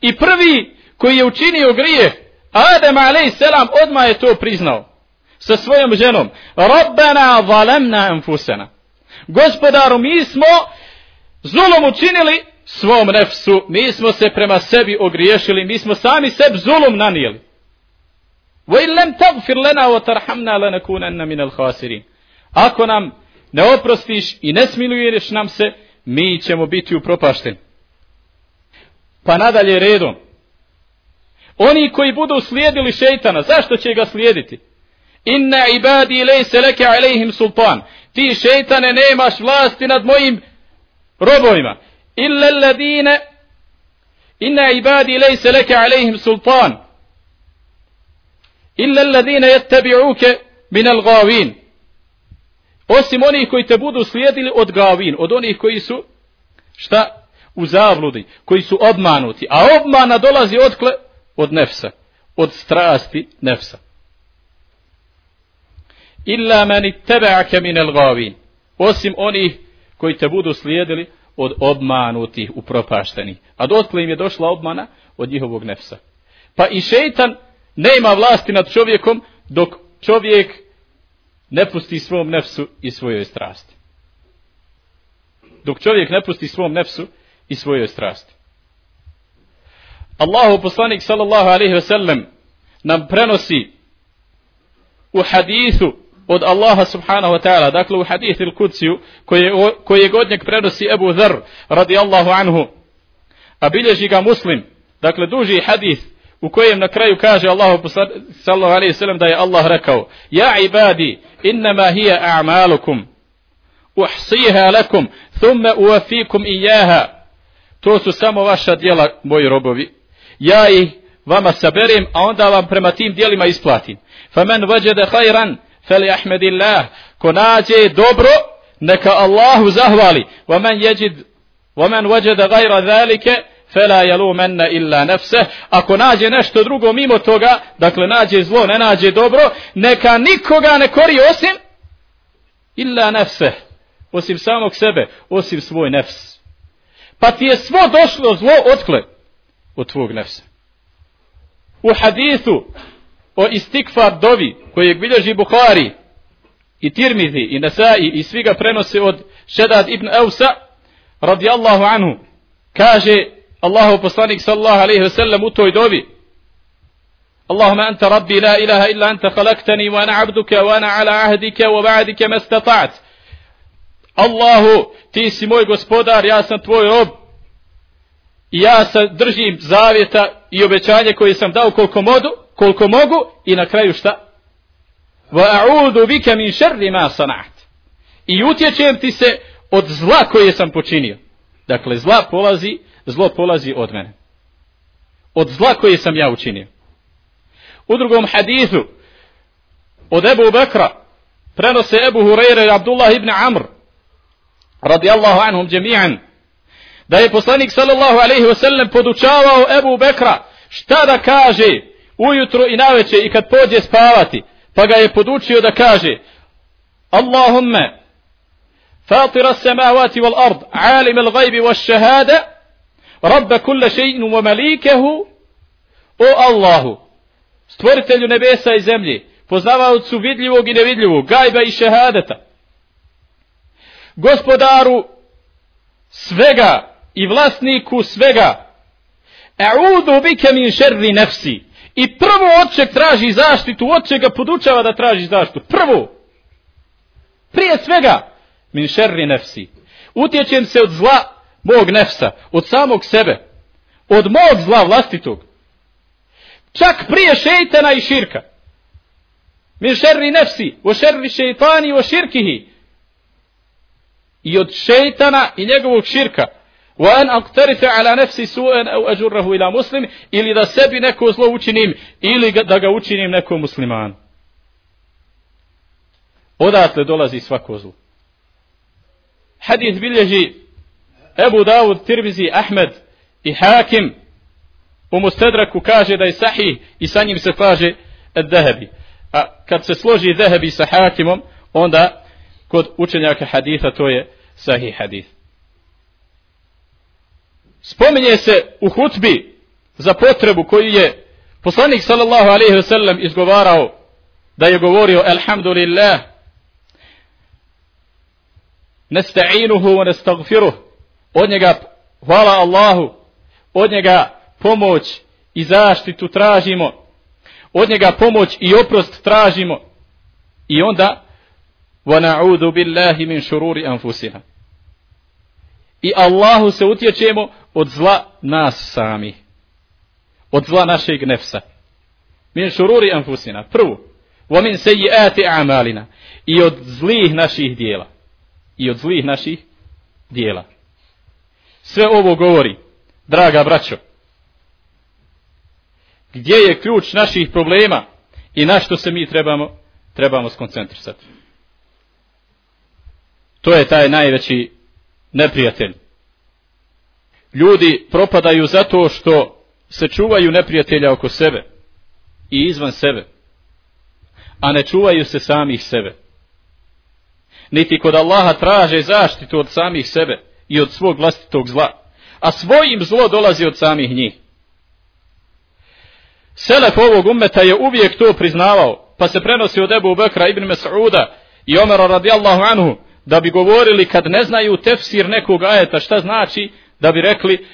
I 0.00 0.16
prvi 0.16 0.76
koji 0.96 1.16
je 1.16 1.24
učinio 1.24 1.72
grije, 1.72 2.28
Adem 2.52 2.96
a.s. 2.96 3.40
odmah 3.82 4.08
je 4.08 4.18
to 4.18 4.34
priznao 4.34 4.88
sa 5.38 5.56
svojom 5.56 5.94
ženom 5.94 6.30
Rabbena 6.56 7.40
valemna 7.40 8.08
enfusena 8.12 8.68
Gospodaru 9.26 9.98
mi 9.98 10.24
smo 10.24 10.46
zulom 11.42 11.84
učinili 11.84 12.44
svom 12.67 13.07
nefsu 13.07 13.65
mi 13.69 13.91
smo 13.91 14.11
se 14.11 14.29
prema 14.35 14.59
sebi 14.59 14.97
ogriješili 14.99 15.65
mi 15.65 15.77
smo 15.77 15.95
sami 15.95 16.29
sebi 16.29 16.57
zulom 16.57 16.97
nanijeli 16.97 17.41
وَإِنْ 18.67 18.89
لَمْ 18.99 19.13
تَغْفِرْ 19.19 19.55
لَنَا 19.55 19.87
وَتَرْحَمْنَا 19.87 20.57
لَنَكُونَنَّ 20.57 21.25
مِنَ 21.27 21.49
الْخَاسِرِينَ 21.49 22.01
Ako 22.53 22.85
nam 22.85 23.11
ne 23.51 23.63
oprostiš 23.63 24.37
i 24.41 24.53
ne 24.53 24.67
smiluješ 24.67 25.29
nam 25.29 25.49
se, 25.49 25.63
mi 26.05 26.41
ćemo 26.41 26.65
biti 26.65 26.95
upropašteni. 26.95 27.57
Pa 29.23 29.37
nadalje 29.37 29.79
redom. 29.79 30.15
Oni 31.57 31.91
koji 31.91 32.13
budu 32.13 32.39
slijedili 32.39 32.91
šeitana, 32.91 33.41
zašto 33.41 33.77
će 33.77 33.93
ga 33.93 34.05
slijediti? 34.05 34.59
inna 35.25 35.67
ibadi 35.67 36.23
lejse 36.23 36.61
leke 36.61 36.85
alejhim 36.85 37.31
sultan 37.31 37.81
ti 38.13 38.35
šeitane 38.35 38.93
nemaš 38.93 39.39
vlasti 39.39 39.87
nad 39.87 40.05
mojim 40.05 40.41
robovima 41.19 41.77
illa 42.26 42.46
alladine 42.46 43.20
inna 44.40 44.70
ibadi 44.70 45.18
lejse 45.18 45.52
leke 45.52 45.74
alejhim 45.76 46.18
sultan 46.18 46.72
illa 48.76 49.00
alladine 49.00 49.46
jettabi'uke 49.46 50.38
min 50.70 50.86
al-gavin 50.86 51.54
osim 52.88 53.22
onih 53.22 53.48
koji 53.50 53.66
te 53.66 53.78
budu 53.78 54.04
slijedili 54.04 54.50
od 54.54 54.72
gavin 54.72 55.16
od 55.18 55.32
onih 55.32 55.58
koji 55.58 55.80
su 55.80 56.04
šta? 56.76 57.14
U 57.54 57.66
zavludi 57.66 58.24
koji 58.44 58.62
su 58.62 58.78
obmanuti. 58.80 59.46
A 59.50 59.66
obmana 59.80 60.18
dolazi 60.18 60.56
od 60.58 60.76
od 61.36 61.52
nefsa 61.52 61.90
od 62.36 62.52
strasti 62.52 63.28
nefsa. 63.40 63.78
Illa 66.24 66.64
man 66.64 66.82
tebe'ake 66.82 67.60
min 67.60 67.76
al-ghawin 67.76 68.32
osim 68.78 69.14
onih 69.16 69.58
koji 69.96 70.16
te 70.16 70.28
budu 70.28 70.54
slijedili 70.54 71.06
od 71.38 71.52
obmanutih 71.60 72.50
upropaštenih. 72.54 73.36
A 73.56 73.66
dotle 73.66 74.02
im 74.02 74.10
je 74.10 74.16
došla 74.16 74.48
obmana 74.48 74.86
od 75.16 75.30
njihovog 75.30 75.64
nefsa. 75.64 75.96
Pa 76.56 76.66
i 76.66 76.80
šejtan 76.80 77.36
ne 77.76 77.90
ima 77.98 78.12
vlasti 78.12 78.52
nad 78.52 78.72
čovjekom 78.72 79.22
dok 79.48 79.74
čovjek 80.00 80.54
ne 81.50 81.70
pusti 81.70 81.98
svom 81.98 82.30
nefsu 82.30 82.68
i 82.82 82.90
svojoj 82.90 83.24
strasti. 83.24 83.74
Dok 85.64 85.80
čovjek 85.80 86.10
ne 86.10 86.22
pusti 86.26 86.48
svom 86.48 86.72
nefsu 86.72 87.06
i 87.48 87.54
svojoj 87.54 87.88
strasti. 87.88 88.34
Allahu 90.18 90.62
poslanik 90.62 91.02
sallallahu 91.02 91.48
alejhi 91.48 91.74
ve 91.74 91.80
sellem 91.80 92.26
nam 92.82 93.06
prenosi 93.08 93.70
u 95.12 95.22
hadisu 95.22 95.92
od 96.28 96.44
Allaha 96.44 96.84
subhanahu 96.84 97.34
wa 97.34 97.40
ta'ala, 97.40 97.70
dakle 97.70 97.98
u 97.98 98.04
hadith 98.04 98.40
il 98.40 98.54
kuciju, 98.54 98.98
koje, 99.24 99.52
koje 99.84 100.08
godnjeg 100.08 100.44
prenosi 100.44 100.86
Ebu 100.94 101.12
Dhr, 101.12 101.32
radijallahu 101.68 102.30
anhu, 102.30 102.66
a 103.60 103.68
bilježi 103.68 104.08
ga 104.08 104.20
muslim, 104.20 104.64
dakle 105.02 105.26
duži 105.26 105.60
hadith, 105.60 106.02
u 106.40 106.48
kojem 106.48 106.78
na 106.78 106.88
kraju 106.88 107.16
kaže 107.20 107.48
Allahu 107.48 107.88
sallahu 108.30 108.72
alaihi 108.72 108.92
sallam 108.92 109.18
da 109.18 109.26
je 109.26 109.34
Allah 109.34 109.66
rekao, 109.66 110.08
Ja 110.30 110.58
ibadi, 110.58 111.18
innama 111.42 111.90
hija 111.90 112.18
a'malukum, 112.22 113.06
uhsiha 113.96 114.70
lakum, 114.70 115.08
thumme 115.40 115.72
uafikum 115.76 116.46
ijaha, 116.46 117.04
to 117.80 117.98
su 117.98 118.12
samo 118.12 118.42
vaša 118.42 118.74
djela, 118.74 119.06
moji 119.22 119.48
robovi, 119.48 119.94
ja 120.38 120.68
ih 120.68 120.88
vama 121.26 121.52
saberim, 121.52 122.06
a 122.12 122.22
onda 122.22 122.48
vam 122.48 122.66
prema 122.66 122.90
tim 122.90 123.12
djelima 123.12 123.46
isplatim. 123.46 123.96
Faman 124.30 124.64
vajede 124.68 125.04
hajran, 125.10 125.56
feli 125.88 126.10
ahmedillah, 126.10 126.86
ko 127.18 127.32
nađe 127.32 127.88
dobro, 127.88 128.30
neka 128.80 129.10
Allahu 129.10 129.70
zahvali, 129.70 130.24
وَمَنْ 130.48 130.82
يَجِدْ 130.82 131.24
وَمَنْ 131.76 132.06
وَجَدَ 132.06 132.40
غَيْرَ 132.40 132.80
ذَلِكَ 132.80 132.84
gajra 132.84 132.86
zalike, 132.86 133.36
fela 133.72 134.04
yalumanna 134.04 134.68
illa 134.68 135.04
nafse 135.04 135.44
ako 135.70 135.96
nađe 135.96 136.30
nešto 136.30 136.64
drugo 136.64 136.92
mimo 136.92 137.18
toga 137.18 137.60
dakle 137.78 138.06
nađe 138.06 138.42
zlo 138.42 138.66
ne 138.66 138.78
nađe 138.78 139.10
dobro 139.10 139.50
neka 139.74 140.18
nikoga 140.18 140.78
ne 140.78 140.88
kori 140.88 141.18
osim 141.30 141.56
illa 142.76 143.10
nafse 143.10 143.52
osim 144.12 144.38
samog 144.38 144.74
sebe 144.74 145.08
osim 145.28 145.60
svoj 145.60 145.90
nefs. 145.90 146.38
Pa 147.18 147.30
ti 147.30 147.44
je 147.44 147.56
svo 147.56 147.78
došlo 147.88 148.34
zlo 148.34 148.52
otkle 148.72 149.02
od 149.76 149.92
tvog 149.92 150.12
nefsa. 150.12 150.42
U 151.82 151.90
hadithu 152.00 152.64
o 153.37 153.47
istikfar 153.47 154.19
dovi 154.19 154.55
kojeg 154.73 154.99
bilježi 154.99 155.33
Bukhari 155.33 155.91
i 156.81 156.89
Tirmizi 156.93 157.47
i 157.49 157.59
Nasai 157.59 158.11
i 158.13 158.23
svi 158.23 158.43
ga 158.43 158.53
prenose 158.53 159.01
od 159.01 159.23
Šedad 159.47 159.89
ibn 159.89 160.07
Eusa 160.07 160.47
radijallahu 161.21 161.83
anhu 161.83 162.17
kaže 162.73 163.25
Allahu 163.61 164.01
poslanik 164.01 164.41
sallallahu 164.41 164.79
alaihi 164.79 165.01
ve 165.01 165.09
sellem 165.09 165.43
u 165.43 165.49
toj 165.49 165.71
dovi 165.71 166.13
اللهم 167.51 167.79
أنت 167.79 168.03
ربي 168.03 168.39
لا 168.39 168.57
إله 168.57 168.85
إلا 168.85 169.11
أنت 169.11 169.27
خلقتني 169.27 169.89
وأنا 169.89 170.13
عبدك 170.13 170.51
وأنا 170.51 170.87
على 170.87 171.11
عهدك 171.11 171.59
وبعدك 171.59 172.23
ما 172.23 172.37
استطعت 172.37 172.93
الله 174.19 174.85
ti 175.11 175.29
si 175.29 175.47
moj 175.47 175.65
gospodar, 175.65 176.25
ja 176.25 176.43
sam 176.43 176.59
tvoj 176.59 176.85
rob 176.85 177.07
i 178.51 178.61
ja 178.61 178.85
se 178.85 179.07
držim 179.11 179.57
zavjeta 179.59 180.27
i 180.51 180.63
obećanje 180.63 181.13
koje 181.13 181.33
sam 181.33 181.51
dao 181.51 181.71
koliko, 181.71 182.01
modu, 182.01 182.29
koliko 182.58 182.88
mogu 182.88 183.30
i 183.44 183.56
na 183.56 183.66
kraju 183.66 183.92
šta? 183.92 184.28
Va'udu 185.32 185.86
a'udu 185.86 186.06
bika 186.06 186.34
min 186.36 186.52
sharri 186.52 186.90
ma 186.90 187.08
sanat. 187.08 187.52
I 188.26 188.44
utječem 188.44 188.96
ti 188.96 189.12
se 189.12 189.38
od 189.70 189.84
zla 189.86 190.24
koje 190.32 190.52
sam 190.52 190.70
počinio. 190.70 191.18
Dakle, 191.68 191.96
zla 191.96 192.22
polazi, 192.30 192.78
zlo 193.06 193.28
polazi 193.28 193.74
od 193.76 193.92
mene. 193.92 194.12
Od 195.34 195.48
zla 195.48 195.74
koje 195.74 195.98
sam 195.98 196.16
ja 196.16 196.30
učinio. 196.30 196.66
U 197.86 197.96
drugom 197.96 198.26
hadithu 198.32 198.84
od 200.10 200.24
Ebu 200.24 200.50
Bekra 200.52 200.90
prenose 201.56 201.96
Ebu 202.08 202.20
Hureyre 202.20 202.66
i 202.66 202.70
Abdullah 202.70 203.14
ibn 203.14 203.30
Amr 203.30 203.62
radijallahu 204.80 205.40
anhum 205.40 205.68
džemijan 205.68 206.18
da 207.08 207.18
je 207.18 207.30
poslanik 207.30 207.70
sallallahu 207.70 208.18
alaihi 208.18 208.46
wasallam 208.46 208.92
podučavao 208.92 209.78
Ebu 209.78 209.96
Bekra 209.96 210.44
šta 210.68 211.06
da 211.06 211.18
kaže 211.18 211.97
ujutro 212.17 212.65
i 212.67 212.77
naveče 212.77 213.17
i 213.17 213.31
kad 213.31 213.49
pođe 213.49 213.81
spavati 213.81 214.43
pa 214.75 214.85
ga 214.85 214.95
je 214.95 215.13
podučio 215.13 215.61
da 215.61 215.71
kaže 215.71 216.17
Allahumma 217.11 218.03
فاطر 219.07 219.49
السماوات 219.49 220.17
والأرض 220.17 220.63
عالم 220.73 221.19
الغيب 221.19 221.63
والشهادة 221.63 222.47
رب 223.23 223.53
كل 223.53 223.91
شيء 223.91 224.23
ومليكه 224.23 225.27
O 226.19 226.25
Allahu, 226.37 226.97
stvoritelju 227.67 228.27
nebesa 228.27 228.73
i 228.73 228.79
zemlje, 228.79 229.25
poznavaocu 229.47 230.17
vidljivog 230.17 230.69
i 230.69 230.73
nevidljivog, 230.73 231.27
gajba 231.27 231.61
i 231.61 231.71
šehadeta, 231.71 232.35
gospodaru 234.15 235.05
svega 236.09 236.95
i 237.13 237.27
vlasniku 237.27 238.03
svega, 238.03 238.69
A'udu 239.57 240.21
bike 240.21 240.53
min 240.53 240.71
šerri 240.71 241.11
nefsi. 241.11 241.63
I 241.98 242.18
prvo 242.18 242.48
od 242.62 242.74
čeg 242.74 242.92
traži 242.92 243.32
zaštitu, 243.32 243.88
od 243.90 244.08
čega 244.08 244.30
podučava 244.30 244.82
da 244.82 244.92
traži 244.92 245.26
zaštitu. 245.26 245.60
Prvo. 245.68 246.12
Prije 247.52 247.78
svega, 247.84 248.32
min 248.72 248.88
šerri 248.88 249.26
nefsi. 249.26 249.68
Utječem 250.14 250.64
se 250.64 250.82
od 250.82 250.90
zla 250.90 251.34
mog 251.62 251.90
nefsa, 251.90 252.30
od 252.52 252.66
samog 252.66 253.04
sebe, 253.04 253.38
od 254.08 254.24
mog 254.24 254.60
zla 254.64 254.82
vlastitog. 254.82 255.44
Čak 256.72 257.04
prije 257.08 257.34
šeitana 257.34 257.92
i 257.92 258.00
širka. 258.00 258.40
Min 259.80 259.94
šerri 259.94 260.30
nefsi, 260.30 260.74
o 260.82 260.94
šerri 260.94 261.28
šeitani, 261.28 261.92
o 261.92 262.02
širkihi. 262.02 262.68
I 264.42 264.58
od 264.58 264.72
šeitana 264.72 265.48
i 265.56 265.66
njegovog 265.66 266.04
širka. 266.04 266.44
Wa 266.98 267.20
an 267.20 267.28
على 267.82 268.22
نفسي 268.22 268.46
سوءا 268.46 268.84
su'an 268.84 268.88
aw 268.88 269.08
ajurruhu 269.08 269.54
مسلم 269.78 270.08
ili 270.32 270.54
da 270.54 270.66
sebi 270.66 271.00
neko 271.00 271.32
zlo 271.32 271.48
učinim 271.50 271.94
ili 272.20 272.52
da 272.52 272.78
ga 272.78 272.90
učinim 272.90 273.30
nekom 273.30 273.60
muslimanu. 273.60 274.14
Odatle 276.58 277.04
dolazi 277.04 277.40
svako 277.40 277.78
zlo. 277.78 277.92
Hadith 279.58 280.00
bilježi 280.00 280.52
Ebu 281.46 281.64
Dawud, 281.64 282.06
Tirmizi, 282.06 282.50
Ahmed 282.52 282.90
i 283.44 283.52
Hakim 283.52 284.14
u 285.10 285.20
Mustedraku 285.20 285.80
kaže 285.80 286.16
da 286.16 286.24
je 286.24 286.32
sahih 286.32 286.78
i 286.98 287.06
sa 287.06 287.22
njim 287.24 287.38
se 287.38 287.50
slaže 287.56 287.94
Dehebi. 288.50 288.88
A 289.32 289.44
kad 289.68 289.86
se 289.86 289.94
složi 289.94 290.34
Dehebi 290.34 290.70
sa 290.70 290.86
Hakimom, 290.90 291.42
onda 291.72 292.24
kod 292.68 292.88
učenjaka 292.96 293.44
haditha 293.44 293.90
to 293.90 294.08
je 294.08 294.30
sahih 294.54 294.94
hadith. 294.98 295.37
Spominje 297.82 298.36
se 298.36 298.64
u 298.80 298.88
hutbi 298.88 299.56
za 299.98 300.14
potrebu 300.14 300.64
koju 300.64 300.86
je 300.86 301.24
poslanik 301.62 302.02
sallallahu 302.02 302.48
alaihi 302.48 302.74
ve 302.74 302.82
sellem 302.82 303.18
izgovarao 303.20 303.92
da 304.56 304.66
je 304.66 304.78
govorio 304.78 305.22
alhamdulillah 305.26 306.20
nesta'inuhu 309.10 309.88
wa 309.88 310.04
nestagfiruh 310.04 310.74
od 311.34 311.50
njega 311.50 311.74
hvala 312.26 312.52
Allahu 312.52 313.14
od 313.74 313.90
njega 313.90 314.38
pomoć 314.58 315.20
i 315.54 315.64
zaštitu 315.64 316.28
tražimo. 316.28 316.92
Od 317.72 317.90
njega 317.90 318.12
pomoć 318.18 318.56
i 318.60 318.74
oprost 318.74 319.24
tražimo. 319.24 319.80
I 320.68 320.82
onda 320.82 321.24
wa 322.06 322.20
na'udhu 322.20 322.72
billahi 322.72 323.26
min 323.26 323.42
shururi 323.42 323.86
anfusina 323.86 324.40
i 326.02 326.12
Allahu 326.16 326.70
se 326.70 326.84
utječemo 326.84 327.48
od 327.74 327.88
zla 327.88 328.24
nas 328.42 328.90
sami 328.92 329.34
od 330.50 330.64
zla 330.64 330.84
našeg 330.84 331.26
nefsa. 331.26 331.60
Min 332.54 332.70
shururi 332.70 333.12
anfusina. 333.12 333.64
Prvo 333.64 334.00
wa 334.48 334.62
min 334.62 334.74
seji'ati 334.74 335.44
a'malina. 335.46 336.06
I 336.46 336.62
od 336.62 336.74
zlih 336.80 337.34
naših 337.34 337.76
dijela. 337.76 338.06
I 338.76 338.90
od 338.90 338.96
zlih 338.96 339.24
naših 339.24 339.58
dijela. 340.30 340.64
Sve 341.82 342.04
ovo 342.08 342.34
govori 342.34 342.76
draga 343.26 343.64
braćo 343.64 343.96
gdje 346.32 346.54
je 346.54 346.80
ključ 346.80 347.12
naših 347.12 347.48
problema 347.52 348.04
i 348.54 348.66
na 348.66 348.80
što 348.80 348.96
se 348.96 349.10
mi 349.10 349.26
trebamo 349.26 349.78
trebamo 350.14 350.48
skoncentrisati. 350.48 351.24
To 353.60 353.72
je 353.72 353.88
taj 353.88 354.08
najveći 354.08 354.72
neprijatelj. 355.32 355.94
Ljudi 357.54 358.06
propadaju 358.10 358.66
zato 358.66 359.08
što 359.08 359.64
se 359.90 360.08
čuvaju 360.08 360.50
neprijatelja 360.50 361.12
oko 361.12 361.28
sebe 361.28 361.64
i 362.50 362.66
izvan 362.68 362.92
sebe 362.92 363.26
a 364.60 364.72
ne 364.72 364.82
čuvaju 364.82 365.24
se 365.24 365.40
samih 365.40 365.82
sebe. 365.82 366.14
Niti 367.70 367.98
kod 367.98 368.14
Allaha 368.14 368.52
traže 368.52 369.02
zaštitu 369.02 369.58
od 369.58 369.68
samih 369.68 370.08
sebe 370.08 370.40
i 370.68 370.80
od 370.80 370.90
svog 370.90 371.18
vlastitog 371.18 371.68
zla 371.68 371.98
a 372.40 372.52
svojim 372.52 373.04
zlo 373.04 373.28
dolazi 373.28 373.66
od 373.66 373.76
samih 373.78 374.10
njih. 374.10 374.34
Selef 376.54 376.98
ovog 376.98 377.26
ummeta 377.26 377.60
je 377.60 377.74
uvijek 377.74 378.18
to 378.18 378.32
priznavao, 378.32 379.14
pa 379.18 379.28
se 379.28 379.40
prenosi 379.40 379.80
od 379.80 379.92
Ebu 379.92 380.14
Bekra 380.14 380.48
ibn 380.48 380.62
Mas'uda 380.62 381.26
i 381.66 381.78
Omera 381.78 382.06
radijallahu 382.06 382.62
anhu, 382.62 382.96
da 383.28 383.40
bi 383.40 383.50
govorili 383.50 384.06
kad 384.06 384.24
ne 384.26 384.42
znaju 384.42 384.76
tefsir 384.76 385.28
nekog 385.28 385.62
ajeta 385.62 386.00
šta 386.00 386.20
znači, 386.20 386.70
da 387.00 387.12
bi 387.12 387.20
rekli 387.20 387.66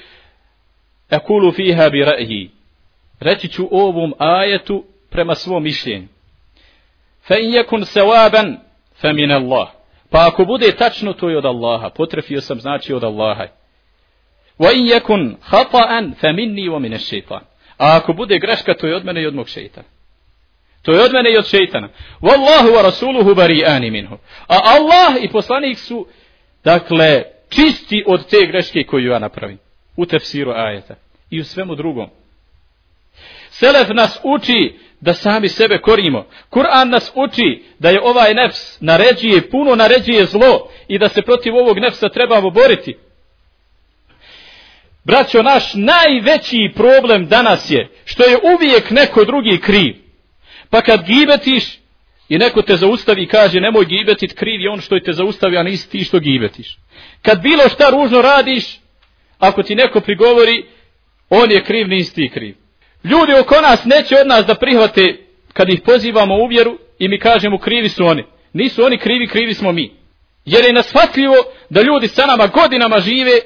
Ekulu 1.09 1.51
fiha 1.51 1.89
bi 1.89 2.03
ra'yi. 2.03 2.49
Reći 3.19 3.47
ću 3.47 3.67
ovom 3.71 4.13
ajetu 4.17 4.83
prema 5.09 5.35
svom 5.35 5.63
mišljenju. 5.63 6.07
Fa 7.27 7.37
in 7.37 7.51
yakun 7.51 7.85
sawaban 7.85 8.57
fa 9.01 9.13
min 9.13 9.31
Allah. 9.31 9.67
Pa 10.09 10.27
ako 10.27 10.45
bude 10.45 10.71
tačno 10.71 11.13
to 11.13 11.29
je 11.29 11.37
od 11.37 11.45
Allaha, 11.45 11.89
potrefio 11.89 12.41
sam 12.41 12.59
znači 12.59 12.93
od 12.93 13.03
Allaha. 13.03 13.47
Wa 14.59 14.73
in 14.75 14.85
yakun 14.85 15.35
khata'an 15.51 16.13
fa 16.21 16.31
minni 16.31 16.69
wa 16.69 16.79
min 16.79 16.93
ash-shaytan. 16.93 17.41
A 17.77 17.97
ako 17.97 18.13
bude 18.13 18.39
greška, 18.39 18.73
to 18.73 18.87
je 18.87 18.95
od 18.95 19.05
mene 19.05 19.21
i 19.21 19.27
od 19.27 19.35
mog 19.35 19.47
šejtana. 19.47 19.87
To 20.85 20.91
je 20.91 21.01
od 21.01 21.13
mene 21.13 21.33
i 21.33 21.37
od 21.37 21.47
šeitana. 21.47 21.89
Wallahu 22.21 22.75
wa 22.75 22.81
rasuluhu 22.81 23.35
bari'ani 23.35 23.91
minhu. 23.91 24.17
A 24.47 24.57
Allah 24.63 25.23
i 25.23 25.29
poslanik 25.29 25.77
su, 25.77 26.07
dakle, 26.63 27.23
čisti 27.49 28.03
od 28.07 28.29
te 28.29 28.45
greške 28.47 28.83
koju 28.83 29.09
ja 29.09 29.19
napravim. 29.19 29.57
U 29.97 30.05
tefsiru 30.05 30.51
ajeta. 30.51 30.95
I 31.29 31.39
u 31.39 31.43
svemu 31.43 31.75
drugom. 31.75 32.09
Selef 33.49 33.87
nas 33.89 34.19
uči 34.23 34.73
da 35.01 35.13
sami 35.13 35.49
sebe 35.49 35.77
korimo. 35.81 36.25
Kur'an 36.49 36.89
nas 36.89 37.11
uči 37.15 37.63
da 37.79 37.89
je 37.89 38.01
ovaj 38.01 38.33
nefs 38.33 38.81
naređuje, 38.81 39.49
puno 39.49 39.75
naređuje 39.75 40.25
zlo 40.25 40.69
i 40.87 40.99
da 40.99 41.09
se 41.09 41.21
protiv 41.21 41.55
ovog 41.55 41.79
nefsa 41.79 42.09
trebamo 42.09 42.49
boriti. 42.49 42.97
Braćo, 45.03 45.43
naš 45.43 45.73
najveći 45.73 46.71
problem 46.75 47.27
danas 47.27 47.71
je 47.71 47.89
što 48.05 48.23
je 48.23 48.37
uvijek 48.55 48.91
neko 48.91 49.25
drugi 49.25 49.59
kriv. 49.61 50.04
Pa 50.69 50.81
kad 50.81 51.05
gibetiš 51.05 51.79
i 52.29 52.37
neko 52.37 52.61
te 52.61 52.75
zaustavi 52.75 53.23
i 53.23 53.27
kaže 53.27 53.59
nemoj 53.59 53.85
gibetit, 53.85 54.33
kriv 54.33 54.61
je 54.61 54.69
on 54.69 54.81
što 54.81 54.99
te 54.99 55.13
zaustavi, 55.13 55.57
a 55.57 55.63
nisi 55.63 55.89
ti 55.89 56.03
što 56.03 56.19
gibetiš. 56.19 56.77
Kad 57.21 57.41
bilo 57.41 57.69
šta 57.69 57.89
ružno 57.89 58.21
radiš, 58.21 58.79
ako 59.39 59.63
ti 59.63 59.75
neko 59.75 59.99
prigovori, 59.99 60.65
on 61.29 61.51
je 61.51 61.63
kriv, 61.63 61.87
nisi 61.87 62.15
ti 62.15 62.29
kriv. 62.33 62.55
Ljudi 63.03 63.33
oko 63.33 63.61
nas 63.61 63.85
neće 63.85 64.15
od 64.21 64.27
nas 64.27 64.45
da 64.45 64.55
prihvate 64.55 65.17
kad 65.53 65.69
ih 65.69 65.81
pozivamo 65.81 66.35
u 66.35 66.47
vjeru 66.47 66.77
i 66.99 67.07
mi 67.07 67.19
kažemo 67.19 67.57
krivi 67.57 67.89
su 67.89 68.05
oni. 68.05 68.23
Nisu 68.53 68.85
oni 68.85 68.97
krivi, 68.97 69.27
krivi 69.27 69.53
smo 69.53 69.71
mi. 69.71 69.91
Jer 70.45 70.65
je 70.65 70.73
nasvatljivo 70.73 71.35
da 71.69 71.81
ljudi 71.81 72.07
sa 72.07 72.25
nama 72.25 72.47
godinama 72.47 72.99
žive, 72.99 73.39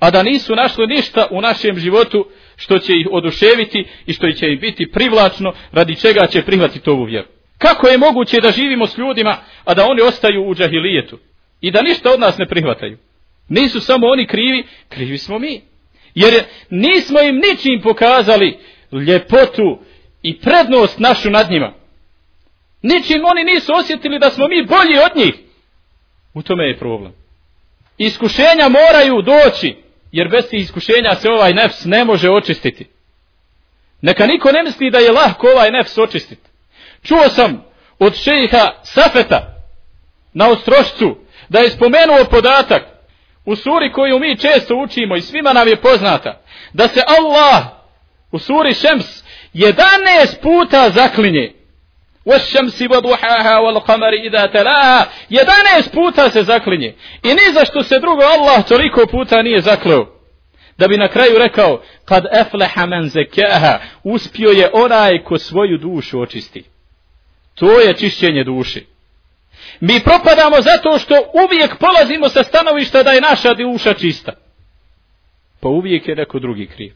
a 0.00 0.10
da 0.10 0.22
nisu 0.22 0.54
našli 0.54 0.86
ništa 0.86 1.26
u 1.30 1.40
našem 1.40 1.78
životu 1.78 2.26
što 2.56 2.78
će 2.78 2.92
ih 2.92 3.08
oduševiti 3.10 3.84
i 4.06 4.12
što 4.12 4.30
će 4.30 4.46
im 4.46 4.58
biti 4.60 4.90
privlačno 4.90 5.52
radi 5.72 5.96
čega 5.96 6.26
će 6.26 6.42
prihvatiti 6.42 6.90
ovu 6.90 7.04
vjeru. 7.04 7.28
Kako 7.58 7.88
je 7.88 7.98
moguće 7.98 8.40
da 8.40 8.50
živimo 8.50 8.86
s 8.86 8.98
ljudima, 8.98 9.36
a 9.64 9.74
da 9.74 9.86
oni 9.86 10.02
ostaju 10.02 10.42
u 10.48 10.54
džahilijetu 10.54 11.18
i 11.60 11.70
da 11.70 11.82
ništa 11.82 12.10
od 12.12 12.20
nas 12.20 12.38
ne 12.38 12.46
prihvataju? 12.46 12.98
Nisu 13.48 13.80
samo 13.80 14.06
oni 14.06 14.26
krivi, 14.26 14.64
krivi 14.88 15.18
smo 15.18 15.38
mi. 15.38 15.60
Jer 16.14 16.44
nismo 16.70 17.20
im 17.20 17.36
ničim 17.36 17.80
pokazali 17.82 18.58
ljepotu 18.92 19.78
i 20.22 20.38
prednost 20.38 20.98
našu 20.98 21.30
nad 21.30 21.50
njima. 21.50 21.72
Ničim 22.82 23.24
oni 23.24 23.44
nisu 23.44 23.72
osjetili 23.74 24.18
da 24.18 24.30
smo 24.30 24.48
mi 24.48 24.66
bolji 24.66 24.98
od 24.98 25.24
njih. 25.24 25.34
U 26.34 26.42
tome 26.42 26.64
je 26.64 26.78
problem. 26.78 27.12
Iskušenja 27.98 28.68
moraju 28.68 29.22
doći, 29.22 29.76
jer 30.16 30.28
bez 30.28 30.48
tih 30.50 30.60
iskušenja 30.60 31.14
se 31.14 31.30
ovaj 31.30 31.52
nefs 31.52 31.84
ne 31.84 32.04
može 32.04 32.30
očistiti. 32.30 32.86
Neka 34.00 34.26
niko 34.26 34.52
ne 34.52 34.62
misli 34.62 34.90
da 34.90 34.98
je 34.98 35.12
lahko 35.12 35.46
ovaj 35.46 35.70
nefs 35.70 35.98
očistiti. 35.98 36.50
Čuo 37.02 37.28
sam 37.28 37.64
od 37.98 38.14
šeha 38.14 38.72
Safeta 38.82 39.54
na 40.32 40.48
ostrošcu 40.48 41.16
da 41.48 41.58
je 41.58 41.70
spomenuo 41.70 42.24
podatak 42.30 42.82
u 43.44 43.56
suri 43.56 43.92
koju 43.92 44.18
mi 44.18 44.38
često 44.38 44.76
učimo 44.76 45.16
i 45.16 45.22
svima 45.22 45.52
nam 45.52 45.68
je 45.68 45.76
poznata 45.76 46.42
da 46.72 46.88
se 46.88 47.02
Allah 47.18 47.64
u 48.32 48.38
suri 48.38 48.74
Šems 48.74 49.24
11 49.54 50.40
puta 50.42 50.90
zaklinje 50.90 51.52
والشمس 52.25 52.81
وضحاها 52.81 53.57
والقمر 53.57 54.13
إذا 54.13 54.45
تلاها 54.45 55.09
11 55.31 55.91
puta 55.91 56.29
se 56.29 56.43
zaklinje 56.43 56.95
i 57.23 57.27
ni 57.27 57.53
za 57.53 57.65
što 57.65 57.83
se 57.83 57.99
drugo 57.99 58.23
Allah 58.23 58.67
toliko 58.67 59.05
puta 59.05 59.41
nije 59.41 59.61
zakleo 59.61 60.07
da 60.77 60.87
bi 60.87 60.97
na 60.97 61.07
kraju 61.07 61.37
rekao 61.37 61.81
kad 62.05 62.25
efleha 62.31 62.85
men 62.85 63.09
zekaha 63.09 63.79
uspio 64.03 64.49
je 64.49 64.69
onaj 64.73 65.23
ko 65.23 65.37
svoju 65.37 65.77
dušu 65.77 66.21
očisti 66.21 66.63
to 67.55 67.79
je 67.79 67.93
čišćenje 67.93 68.43
duše 68.43 68.81
mi 69.79 69.99
propadamo 69.99 70.61
zato 70.61 70.99
što 70.99 71.15
uvijek 71.45 71.77
polazimo 71.77 72.29
sa 72.29 72.43
stanovišta 72.43 73.03
da 73.03 73.11
je 73.11 73.21
naša 73.21 73.53
duša 73.53 73.93
čista 73.93 74.31
pa 75.59 75.69
uvijek 75.69 76.07
je 76.07 76.15
neko 76.15 76.39
drugi 76.39 76.67
kriv 76.67 76.93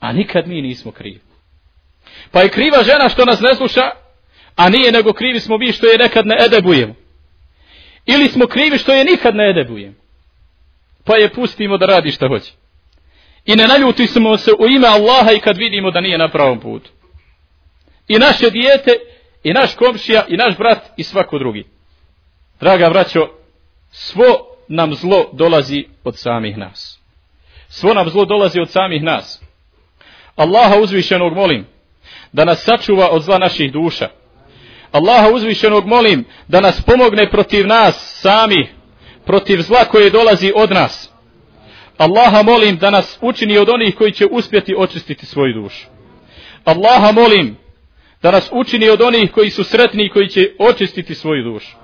a 0.00 0.12
nikad 0.12 0.48
mi 0.48 0.62
nismo 0.62 0.92
krivi 0.92 1.20
pa 2.30 2.40
je 2.40 2.48
kriva 2.48 2.82
žena 2.82 3.08
što 3.08 3.24
nas 3.24 3.40
ne 3.40 3.54
sluša 3.54 3.90
a 4.55 4.69
nije 4.69 4.91
nego 4.91 5.13
krivi 5.13 5.39
smo 5.39 5.57
vi 5.57 5.71
što 5.71 5.87
je 5.87 5.97
nekad 5.97 6.25
ne 6.25 6.35
edebujemo. 6.45 6.95
Ili 8.05 8.27
smo 8.27 8.47
krivi 8.47 8.77
što 8.77 8.93
je 8.93 9.03
nikad 9.03 9.35
ne 9.35 9.49
edebujemo. 9.49 9.95
Pa 11.03 11.15
je 11.15 11.33
pustimo 11.33 11.77
da 11.77 11.85
radi 11.85 12.11
šta 12.11 12.27
hoće. 12.27 12.51
I 13.45 13.55
ne 13.55 13.67
naljuti 13.67 14.07
smo 14.07 14.37
se 14.37 14.51
u 14.59 14.67
ime 14.67 14.87
Allaha 14.87 15.31
i 15.31 15.39
kad 15.39 15.57
vidimo 15.57 15.91
da 15.91 16.01
nije 16.01 16.17
na 16.17 16.29
pravom 16.29 16.59
putu. 16.59 16.89
I 18.07 18.17
naše 18.19 18.49
dijete, 18.49 18.91
i 19.43 19.53
naš 19.53 19.75
komšija, 19.75 20.25
i 20.27 20.37
naš 20.37 20.57
brat, 20.57 20.79
i 20.97 21.03
svako 21.03 21.39
drugi. 21.39 21.65
Draga 22.59 22.89
braćo, 22.89 23.29
svo 23.91 24.25
nam 24.67 24.93
zlo 24.93 25.29
dolazi 25.33 25.85
od 26.03 26.17
samih 26.17 26.57
nas. 26.57 26.99
Svo 27.69 27.93
nam 27.93 28.09
zlo 28.09 28.25
dolazi 28.25 28.59
od 28.59 28.69
samih 28.69 29.03
nas. 29.03 29.41
Allaha 30.35 30.79
uzvišenog 30.79 31.33
molim 31.33 31.65
da 32.31 32.45
nas 32.45 32.63
sačuva 32.63 33.09
od 33.09 33.21
zla 33.21 33.37
naših 33.37 33.71
duša 33.71 34.09
Allaha 34.93 35.29
uzvišenog 35.29 35.87
molim 35.87 36.25
da 36.47 36.61
nas 36.61 36.81
pomogne 36.81 37.29
protiv 37.29 37.67
nas 37.67 38.19
sami, 38.21 38.69
protiv 39.25 39.61
zla 39.61 39.85
koje 39.85 40.09
dolazi 40.09 40.51
od 40.55 40.71
nas. 40.71 41.09
Allaha 41.97 42.43
molim 42.43 42.77
da 42.77 42.91
nas 42.91 43.17
učini 43.21 43.57
od 43.57 43.69
onih 43.69 43.95
koji 43.95 44.11
će 44.11 44.25
uspjeti 44.25 44.75
očistiti 44.77 45.25
svoju 45.25 45.53
dušu. 45.53 45.87
Allaha 46.65 47.11
molim 47.11 47.57
da 48.21 48.31
nas 48.31 48.49
učini 48.51 48.89
od 48.89 49.01
onih 49.01 49.31
koji 49.31 49.49
su 49.49 49.63
sretni 49.63 50.05
i 50.05 50.09
koji 50.09 50.29
će 50.29 50.51
očistiti 50.59 51.15
svoju 51.15 51.43
dušu. 51.43 51.82